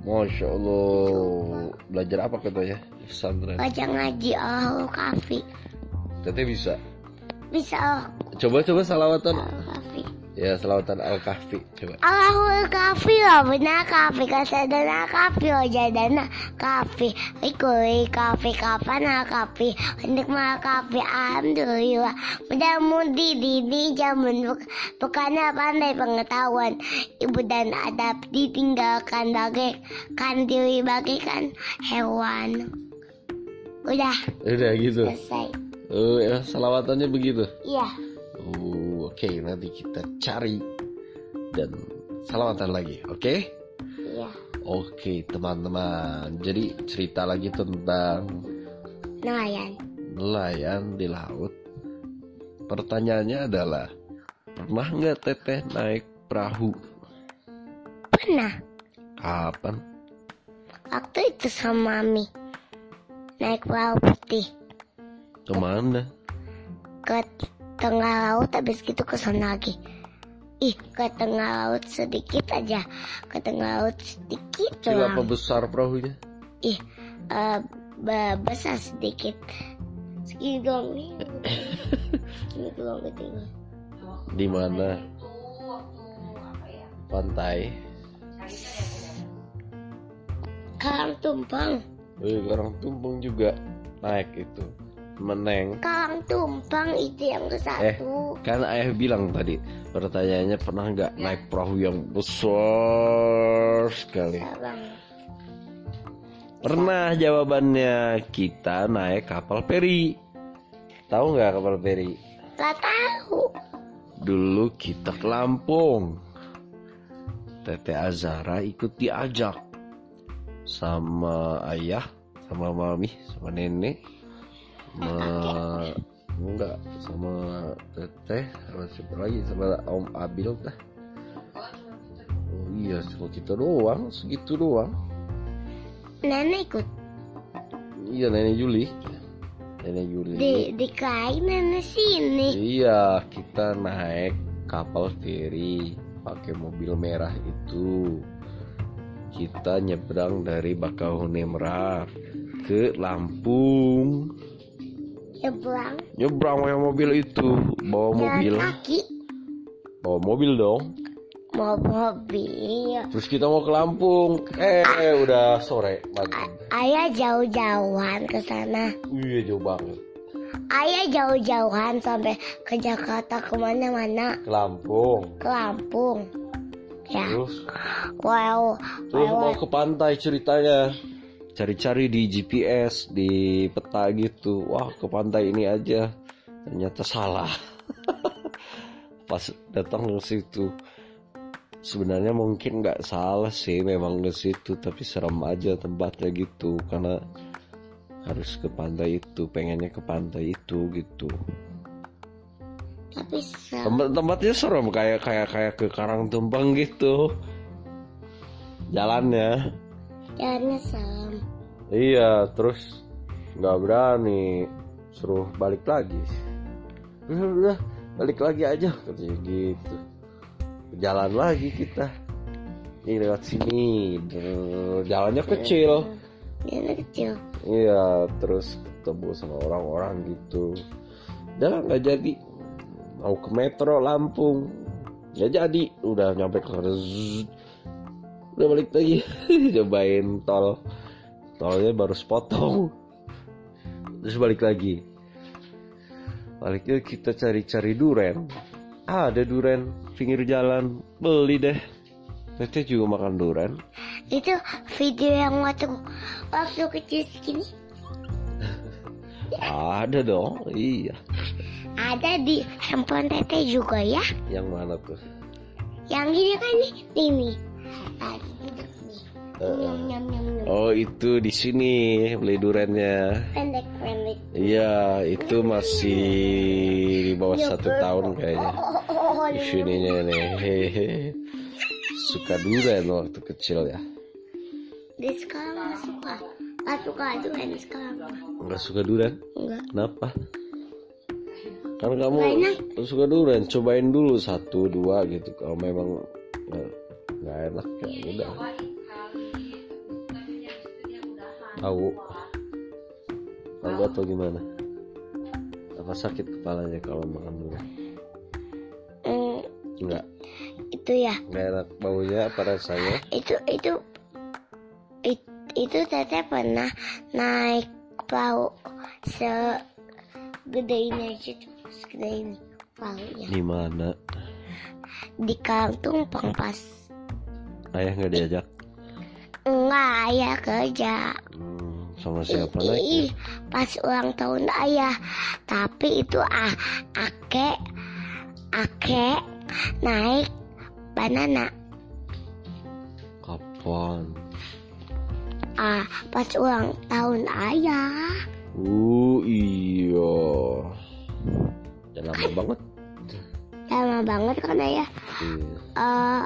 Masya 0.00 0.46
Allah. 0.48 1.70
Belajar 1.86 2.18
apa 2.24 2.36
katanya? 2.40 2.78
Pesantren. 3.04 3.58
baca 3.58 3.84
ngaji 3.84 4.30
oh 4.34 4.86
kafi 4.88 5.38
Teteh 6.20 6.44
bisa. 6.44 6.74
bisa 7.48 7.78
oh 7.78 8.02
Coba-coba 8.36 8.82
salawatan. 8.82 9.38
oh 9.38 9.46
Ya, 10.40 10.56
salawatan 10.56 11.04
Al-Kahfi. 11.04 11.60
Coba. 11.76 12.00
Allahul 12.00 12.64
kafi 12.72 13.16
lah 13.20 13.44
benar 13.44 13.84
kafi 13.84 14.24
kasadana 14.24 15.04
oh 15.04 15.64
jadana 15.68 16.24
kafi 16.56 17.12
ikui 17.44 18.08
kafi 18.08 18.56
kapan 18.56 19.04
kafi 19.28 19.76
untuk 20.00 20.32
mah 20.32 20.56
kafi 20.64 21.00
alhamdulillah 21.04 22.16
mudah 22.48 22.76
mudi 22.80 23.36
dini 23.36 23.92
jamun 23.92 24.48
buk 24.48 24.60
bukan 24.96 25.36
pandai 25.52 25.92
pengetahuan 25.92 26.80
ibu 27.20 27.40
dan 27.44 27.76
adab 27.76 28.16
ditinggalkan 28.32 29.36
bagaikan 29.36 30.48
diri 30.48 30.80
bagaikan 30.80 31.52
hewan 31.84 32.72
udah 33.84 34.16
Udah 34.44 34.72
gitu. 34.76 35.04
selesai 35.04 35.48
Oh, 35.90 36.22
ya, 36.22 36.38
salawatannya 36.46 37.10
begitu. 37.10 37.50
iya 37.66 37.82
Oke. 38.48 39.40
Nanti 39.40 39.68
kita 39.72 40.00
cari 40.22 40.56
dan 41.52 41.74
salawatan 42.24 42.70
lagi, 42.70 43.02
oke? 43.06 43.34
iya 44.00 44.30
Oke, 44.60 45.24
teman-teman. 45.24 46.36
Jadi 46.40 46.76
cerita 46.84 47.24
lagi 47.24 47.48
tentang 47.50 48.44
nelayan 49.24 49.76
nelayan 50.14 51.00
di 51.00 51.08
laut. 51.08 51.52
Pertanyaannya 52.68 53.50
adalah, 53.50 53.88
pernah 54.54 54.88
nggak 54.92 55.18
teteh 55.24 55.60
naik 55.74 56.04
perahu? 56.30 56.70
pernah 58.20 58.52
Kapan? 59.16 59.76
waktu 60.92 61.32
itu 61.34 61.48
sama 61.48 62.04
mami 62.04 62.28
naik 63.40 63.64
perahu 63.64 63.96
putih 63.98 64.46
Ke 65.42 65.52
mana? 65.56 66.04
ke 67.02 67.24
tengah 67.80 68.14
laut 68.36 68.50
habis 68.52 68.84
gitu 68.84 69.02
ke 69.02 69.16
sana 69.16 69.56
lagi 69.56 69.74
ih 70.60 70.76
ke 70.92 71.08
tengah 71.16 71.72
laut 71.72 71.84
sedikit 71.88 72.44
aja 72.52 72.84
ke 73.26 73.40
tengah 73.40 73.80
laut 73.82 73.96
sedikit 73.98 74.70
Kecil 74.84 75.00
apa 75.00 75.22
besar 75.24 75.64
perahunya? 75.66 76.12
ih 76.60 76.76
be- 78.04 78.38
besar 78.44 78.76
sedikit 78.76 79.32
segini 80.28 80.60
doang 80.60 80.92
nih 80.92 81.08
segini 82.52 82.70
doang 82.76 83.00
kecil 83.08 83.32
Di 84.36 84.46
mana? 84.46 85.00
Pantai. 87.10 87.66
karang 90.78 91.12
tumpang 91.18 91.82
Wih, 92.20 92.44
orang 92.52 92.76
tumpeng 92.84 93.24
juga 93.24 93.56
naik 94.04 94.28
itu. 94.36 94.64
Meneng. 95.20 95.76
karang 95.84 96.24
tumpang 96.24 96.96
itu 96.96 97.28
yang 97.28 97.44
ke 97.52 97.60
satu 97.60 98.40
Kan 98.40 98.64
ayah 98.64 98.90
bilang 98.96 99.30
tadi, 99.36 99.60
pertanyaannya 99.92 100.56
pernah 100.56 100.84
nggak 100.90 101.12
naik 101.20 101.42
perahu 101.52 101.74
yang 101.76 101.98
besar 102.08 103.92
sekali? 103.92 104.40
Pernah 106.60 107.16
jawabannya 107.16 108.24
kita 108.32 108.88
naik 108.88 109.28
kapal 109.28 109.60
peri. 109.64 110.16
Tahu 111.12 111.36
nggak 111.36 111.52
kapal 111.60 111.76
peri? 111.76 112.30
gak 112.60 112.76
tahu 112.76 113.48
Dulu 114.20 114.68
kita 114.76 115.16
ke 115.16 115.24
Lampung. 115.24 116.20
Tete 117.64 117.96
Azara 117.96 118.60
ikut 118.60 118.96
diajak 119.00 119.56
sama 120.68 121.64
ayah, 121.72 122.04
sama 122.48 122.72
mami, 122.72 123.08
sama 123.32 123.48
nenek, 123.48 124.04
sama 124.96 125.92
enggak 126.40 126.76
sama 127.04 127.34
teteh, 127.92 128.44
sama 128.66 128.82
siapa 128.96 129.14
lagi 129.20 129.38
sama 129.46 129.66
Om 129.84 130.06
Abil 130.16 130.56
dah. 130.64 130.76
Oh, 132.50 132.66
iya, 132.74 132.98
cuma 133.14 133.30
kita 133.30 133.54
doang, 133.54 134.10
segitu 134.10 134.58
doang. 134.58 134.90
nenek 136.20 136.68
ikut 136.68 136.86
Iya 138.10 138.26
nenek 138.28 138.58
Juli, 138.58 138.84
nenek 139.86 140.06
Juli. 140.10 140.34
di 140.36 140.54
di 140.74 140.88
kain 140.92 141.46
nenek 141.46 141.84
sini 141.84 142.48
Iya, 142.76 143.24
kita 143.30 143.78
naik 143.78 144.34
kapal 144.66 145.14
feri 145.22 145.94
pakai 146.20 146.52
mobil 146.58 146.94
merah 146.98 147.32
itu. 147.40 148.20
Kita 149.30 149.78
nyebrang 149.78 150.42
dari 150.42 150.74
Bakauheni 150.74 151.46
Merak 151.46 152.10
ke 152.66 152.92
Lampung 152.98 154.34
nyebrang. 155.40 155.96
Nyebrang 156.20 156.56
pakai 156.62 156.78
mobil 156.78 157.08
itu. 157.20 157.48
Bawa 157.84 158.08
Jalan 158.12 158.20
mobil. 158.20 158.54
kaki. 158.60 158.98
Bawa 160.00 160.18
mobil 160.22 160.50
dong. 160.56 160.82
Bawa 161.50 161.76
mobil. 161.80 163.00
Terus 163.10 163.26
kita 163.26 163.48
mau 163.48 163.64
ke 163.64 163.70
Lampung. 163.72 164.44
Eh 164.60 165.12
udah 165.24 165.60
sore 165.64 166.04
ayah 166.70 167.10
jauh-jauhan 167.10 168.24
ke 168.30 168.38
sana. 168.46 168.94
Iya 169.10 169.50
jauh 169.50 169.62
banget. 169.62 169.98
Ayah 170.70 171.04
jauh-jauhan 171.10 171.98
sampai 172.02 172.38
ke 172.66 172.78
Jakarta 172.78 173.42
ke 173.42 173.54
mana-mana. 173.58 174.38
Ke 174.38 174.50
Lampung. 174.50 175.22
Ke 175.38 175.48
Lampung. 175.50 176.18
Ya. 177.10 177.26
Terus? 177.26 177.66
Wow. 178.22 178.78
Terus 179.10 179.28
mau 179.34 179.54
ke 179.54 179.66
pantai 179.66 180.14
ceritanya 180.14 180.94
cari-cari 181.60 182.08
di 182.08 182.24
GPS 182.24 183.12
di 183.12 183.68
peta 183.68 184.08
gitu. 184.16 184.64
Wah 184.64 184.88
ke 184.96 185.04
pantai 185.04 185.52
ini 185.52 185.68
aja. 185.68 186.08
Ternyata 186.64 187.04
salah. 187.04 187.52
Pas 189.28 189.44
datang 189.68 190.08
ke 190.08 190.24
situ. 190.24 190.72
Sebenarnya 191.84 192.32
mungkin 192.32 192.80
nggak 192.80 193.04
salah 193.04 193.52
sih 193.52 193.84
memang 193.84 194.24
ke 194.24 194.32
situ 194.32 194.80
tapi 194.80 195.04
serem 195.04 195.36
aja 195.44 195.76
tempatnya 195.76 196.32
gitu. 196.32 196.80
Karena 196.88 197.20
harus 198.24 198.56
ke 198.56 198.68
pantai 198.72 199.20
itu 199.20 199.44
pengennya 199.52 199.92
ke 199.92 200.00
pantai 200.00 200.56
itu 200.56 200.88
gitu. 200.96 201.28
Tapi 203.12 203.36
Tempat 203.68 204.16
tempatnya 204.16 204.52
serem 204.56 204.88
kayak 204.88 205.20
kayak 205.28 205.48
kayak 205.52 205.74
ke 205.76 205.86
Karang 205.92 206.32
Tumpeng 206.32 206.72
gitu. 206.72 207.36
Jalannya. 208.96 209.76
Jalannya 210.40 210.80
serem 210.80 211.19
iya 211.90 212.46
terus 212.54 213.02
nggak 213.58 213.76
berani 213.82 214.66
suruh 215.14 215.50
balik 215.58 215.82
lagi. 215.84 216.18
Udah 217.26 217.50
udah 217.50 217.76
balik 218.16 218.38
lagi 218.40 218.62
aja 218.66 218.90
katanya 219.04 219.36
gitu. 219.44 219.96
Jalan 220.98 221.32
lagi 221.34 221.68
kita. 221.74 222.06
Ini 223.00 223.16
lewat 223.16 223.42
sini 223.42 224.16
jalannya 225.08 225.42
iya. 225.44 225.52
kecil. 225.56 225.92
Kecil. 226.68 227.32
Iya 227.64 228.28
terus 228.38 228.76
ketemu 228.84 229.28
sama 229.34 229.56
orang-orang 229.64 230.30
gitu. 230.30 230.76
Udah 231.58 231.84
nggak 231.84 232.02
jadi. 232.04 232.32
Mau 233.20 233.36
ke 233.36 233.50
metro 233.52 234.00
Lampung. 234.00 234.68
Nggak 235.36 235.50
jadi. 235.52 235.82
Udah 236.04 236.36
nyampe 236.36 236.60
ke 236.60 236.70
udah 238.56 238.66
balik 238.68 238.92
lagi. 238.92 239.24
Cobain 239.76 240.44
tol 240.44 240.78
tolnya 241.60 241.92
baru 241.92 242.16
sepotong. 242.16 242.88
Uh. 242.88 242.90
Terus 244.24 244.36
balik 244.40 244.64
lagi. 244.64 245.04
Baliknya 246.56 247.04
kita 247.04 247.36
cari-cari 247.36 247.92
duren. 247.92 248.48
Ah, 249.04 249.28
ada 249.28 249.44
duren 249.44 249.92
pinggir 250.16 250.48
jalan. 250.48 251.04
Beli 251.20 251.60
deh. 251.60 251.78
Teteh 252.56 252.84
juga 252.84 253.16
makan 253.16 253.36
duren. 253.40 253.72
Itu 254.28 254.56
video 254.96 255.32
yang 255.32 255.60
waktu 255.60 255.88
waktu 256.52 256.84
kecil 257.00 257.24
segini. 257.28 257.64
Ada 259.60 260.22
dong 260.22 260.68
iya. 260.72 261.16
Ada 261.96 262.40
di 262.40 262.64
handphone 262.80 263.28
teteh 263.28 263.64
juga 263.68 264.00
ya. 264.00 264.22
Yang 264.52 264.66
mana 264.68 264.94
tuh? 265.00 265.20
Yang 266.12 266.26
gini 266.36 266.52
kan 266.60 266.72
nih 266.76 266.92
ini, 266.92 267.02
ini. 267.16 267.50
Uh. 269.60 270.64
Oh 270.64 270.88
itu 270.88 271.36
di 271.36 271.52
sini 271.52 271.92
beli 272.32 272.56
durennya. 272.56 273.44
Pendek 273.52 273.84
pendek. 274.00 274.38
Iya 274.56 275.20
itu 275.28 275.60
masih 275.60 276.24
di 277.28 277.34
bawah 277.36 277.60
ya, 277.60 277.76
satu 277.76 277.92
tahun 277.92 278.40
kayaknya. 278.40 278.72
Oh, 278.72 278.96
oh, 279.12 279.44
oh, 279.44 279.48
di 279.52 279.60
sininya 279.60 280.24
nih. 280.24 280.42
hehe. 280.56 281.08
Suka 282.32 282.56
duren 282.64 283.04
waktu 283.12 283.40
kecil 283.52 283.84
ya. 283.92 284.00
Di 285.20 285.28
sekarang 285.36 285.76
nggak 285.76 286.00
suka. 286.08 286.34
Nggak 286.80 287.00
suka 287.04 287.24
duren 287.44 287.70
sekarang. 287.76 288.34
Nggak 288.64 288.80
suka 288.80 289.00
duren? 289.04 289.32
Enggak. 289.60 289.82
Kenapa? 289.92 290.28
Karena 292.00 292.16
kamu 292.32 292.38
Mainan. 292.40 292.74
suka 293.04 293.24
duren, 293.28 293.68
cobain 293.68 294.08
dulu 294.08 294.40
satu 294.40 294.88
dua 294.88 295.28
gitu. 295.28 295.52
Kalau 295.60 295.76
memang 295.76 296.24
nggak 297.44 297.58
enak 297.76 297.86
ya 298.08 298.08
udah 298.40 298.50
tahu. 301.80 302.12
Tahu 303.80 304.00
atau 304.04 304.22
gimana? 304.22 304.60
Apa 305.96 306.12
sakit 306.12 306.60
kepalanya 306.60 307.00
kalau 307.00 307.24
makan 307.24 307.54
dulu? 307.56 307.78
Eh, 309.24 309.58
Enggak. 310.00 310.24
itu 310.92 311.12
ya. 311.24 311.34
Nggak 311.48 311.66
enak 311.72 311.88
baunya 312.00 312.38
apa 312.52 312.60
rasanya? 312.76 313.20
Itu 313.32 313.56
itu 313.68 314.00
itu 315.78 315.98
tete 316.10 316.42
pernah 316.50 316.90
naik 317.30 317.86
bau 318.26 318.74
segede 319.26 320.98
ini 321.10 321.38
aja 321.38 321.52
tuh 321.56 321.74
segede 321.94 322.28
ini 322.30 322.56
baunya. 322.98 323.46
Di 323.46 323.62
mana? 323.62 324.08
Di 325.40 325.54
kantung 325.62 326.26
pangpas 326.26 327.00
ayah 327.94 328.12
nggak 328.14 328.32
diajak? 328.32 328.66
Enggak, 329.70 330.14
ayah 330.34 330.56
kerja. 330.58 331.14
Sama 332.18 332.42
siapa 332.42 332.82
lagi? 332.82 333.30
Pas 333.70 333.86
ulang 334.02 334.34
tahun 334.34 334.66
ayah. 334.82 335.14
Tapi 335.70 336.26
itu 336.26 336.42
ah, 336.42 336.74
ake, 337.14 337.78
ake 338.74 339.38
naik 340.02 340.50
banana. 341.14 341.70
Kapan? 343.46 344.26
Ah, 345.78 346.02
pas 346.34 346.50
ulang 346.58 346.98
tahun 347.06 347.46
ayah. 347.70 348.34
Uh, 348.74 349.46
iya. 349.46 350.34
Dan 352.18 352.22
lama 352.26 352.42
kan 352.42 352.52
banget. 352.58 352.78
Lama 353.86 354.18
banget 354.26 354.56
kan 354.58 354.78
ayah. 354.82 355.08
Iya. 355.40 355.78
Uh, 355.94 356.44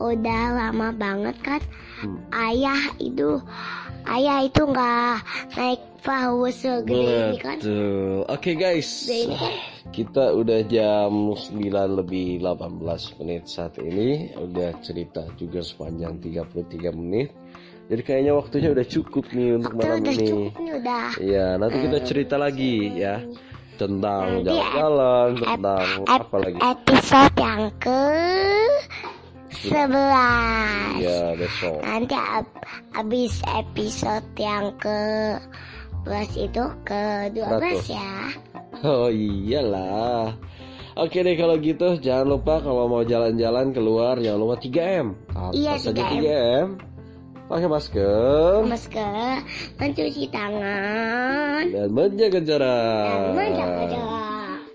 udah 0.00 0.42
lama 0.56 0.88
banget 0.96 1.36
kan 1.44 1.60
hmm. 2.00 2.18
ayah 2.32 2.82
itu 2.96 3.36
ayah 4.08 4.48
itu 4.48 4.62
nggak 4.64 5.20
naik 5.60 5.82
paus 6.00 6.64
segini 6.64 7.36
ini 7.36 7.38
kan 7.38 7.56
oke 8.24 8.40
okay, 8.40 8.56
guys 8.56 8.88
kita 9.92 10.32
udah 10.32 10.64
jam 10.64 11.12
9 11.36 12.00
lebih 12.00 12.40
18 12.40 13.20
menit 13.20 13.44
saat 13.44 13.76
ini 13.76 14.32
udah 14.40 14.80
cerita 14.80 15.28
juga 15.36 15.60
sepanjang 15.60 16.16
33 16.24 16.96
menit 16.96 17.28
jadi 17.90 18.02
kayaknya 18.06 18.32
waktunya 18.38 18.70
udah 18.70 18.86
cukup 18.86 19.24
nih 19.34 19.58
untuk 19.58 19.74
Waktu 19.74 19.82
malam 19.82 19.98
udah 19.98 20.14
ini. 20.14 20.28
Cukup 20.30 20.54
nih, 20.62 20.72
udah. 20.78 21.06
Iya, 21.18 21.46
nanti 21.58 21.76
kita 21.82 21.98
eh. 21.98 22.04
cerita 22.06 22.36
lagi 22.38 22.74
ya 22.94 23.14
tentang 23.74 24.46
jalan-jalan, 24.46 25.28
tentang 25.42 25.88
ep, 25.98 26.06
ep, 26.06 26.20
apa 26.22 26.36
lagi? 26.38 26.58
Episode 26.62 27.34
yang 27.42 27.64
ke 27.82 28.02
11 29.66 31.04
Iya 31.04 31.20
besok 31.36 31.78
Nanti 31.84 32.16
ab, 32.16 32.46
abis 32.96 33.44
episode 33.44 34.26
yang 34.40 34.72
ke 34.80 34.98
11 36.08 36.46
itu 36.48 36.64
ke 36.88 37.28
12 37.36 37.84
100. 37.84 37.92
ya 37.92 38.12
Oh 38.80 39.12
iyalah 39.12 40.32
Oke 41.00 41.22
deh 41.22 41.38
kalau 41.38 41.56
gitu 41.62 41.96
jangan 42.02 42.26
lupa 42.36 42.60
kalau 42.60 42.90
mau 42.90 43.00
jalan-jalan 43.06 43.72
keluar 43.72 44.18
jangan 44.18 44.40
lupa 44.42 44.56
3M. 44.58 45.06
Apa 45.32 45.54
iya, 45.54 45.78
3M. 45.78 45.96
3M. 45.96 46.66
Pakai 47.50 47.66
masker. 47.66 48.62
Masker, 48.62 49.36
mencuci 49.74 50.30
tangan 50.30 51.66
dan 51.72 51.88
menjaga 51.90 52.40
jarak. 52.46 53.10
Dan 53.10 53.34
menjaga 53.34 53.82
jarak. 53.90 54.29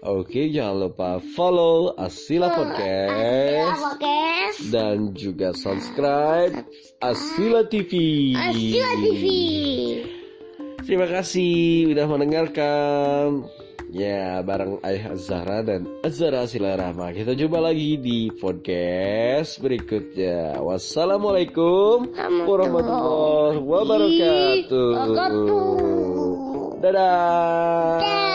Oke, 0.06 0.54
jangan 0.54 0.86
lupa 0.86 1.18
follow 1.34 1.98
Asila 1.98 2.54
Podcast. 2.54 3.18
Asila 3.18 3.74
Podcast. 3.90 4.58
Dan 4.70 5.18
juga 5.18 5.50
subscribe 5.58 6.62
Asila 7.02 7.66
TV. 7.66 7.94
Asila 8.38 8.92
TV. 9.02 9.26
Terima 10.86 11.10
kasih 11.10 11.90
sudah 11.90 12.06
mendengarkan. 12.06 13.50
Ya, 13.90 14.46
bareng 14.46 14.78
Ayah 14.86 15.18
Azara 15.18 15.66
dan 15.66 15.90
Azara 16.06 16.46
Silarahma. 16.46 17.10
Kita 17.10 17.34
jumpa 17.34 17.58
lagi 17.58 17.98
di 17.98 18.30
podcast 18.30 19.58
berikutnya. 19.58 20.62
Wassalamualaikum 20.62 22.14
warahmatullahi 22.46 23.58
wabarakatuh. 23.58 24.90
Dadah. 26.78 26.94
Dadah. 26.94 28.35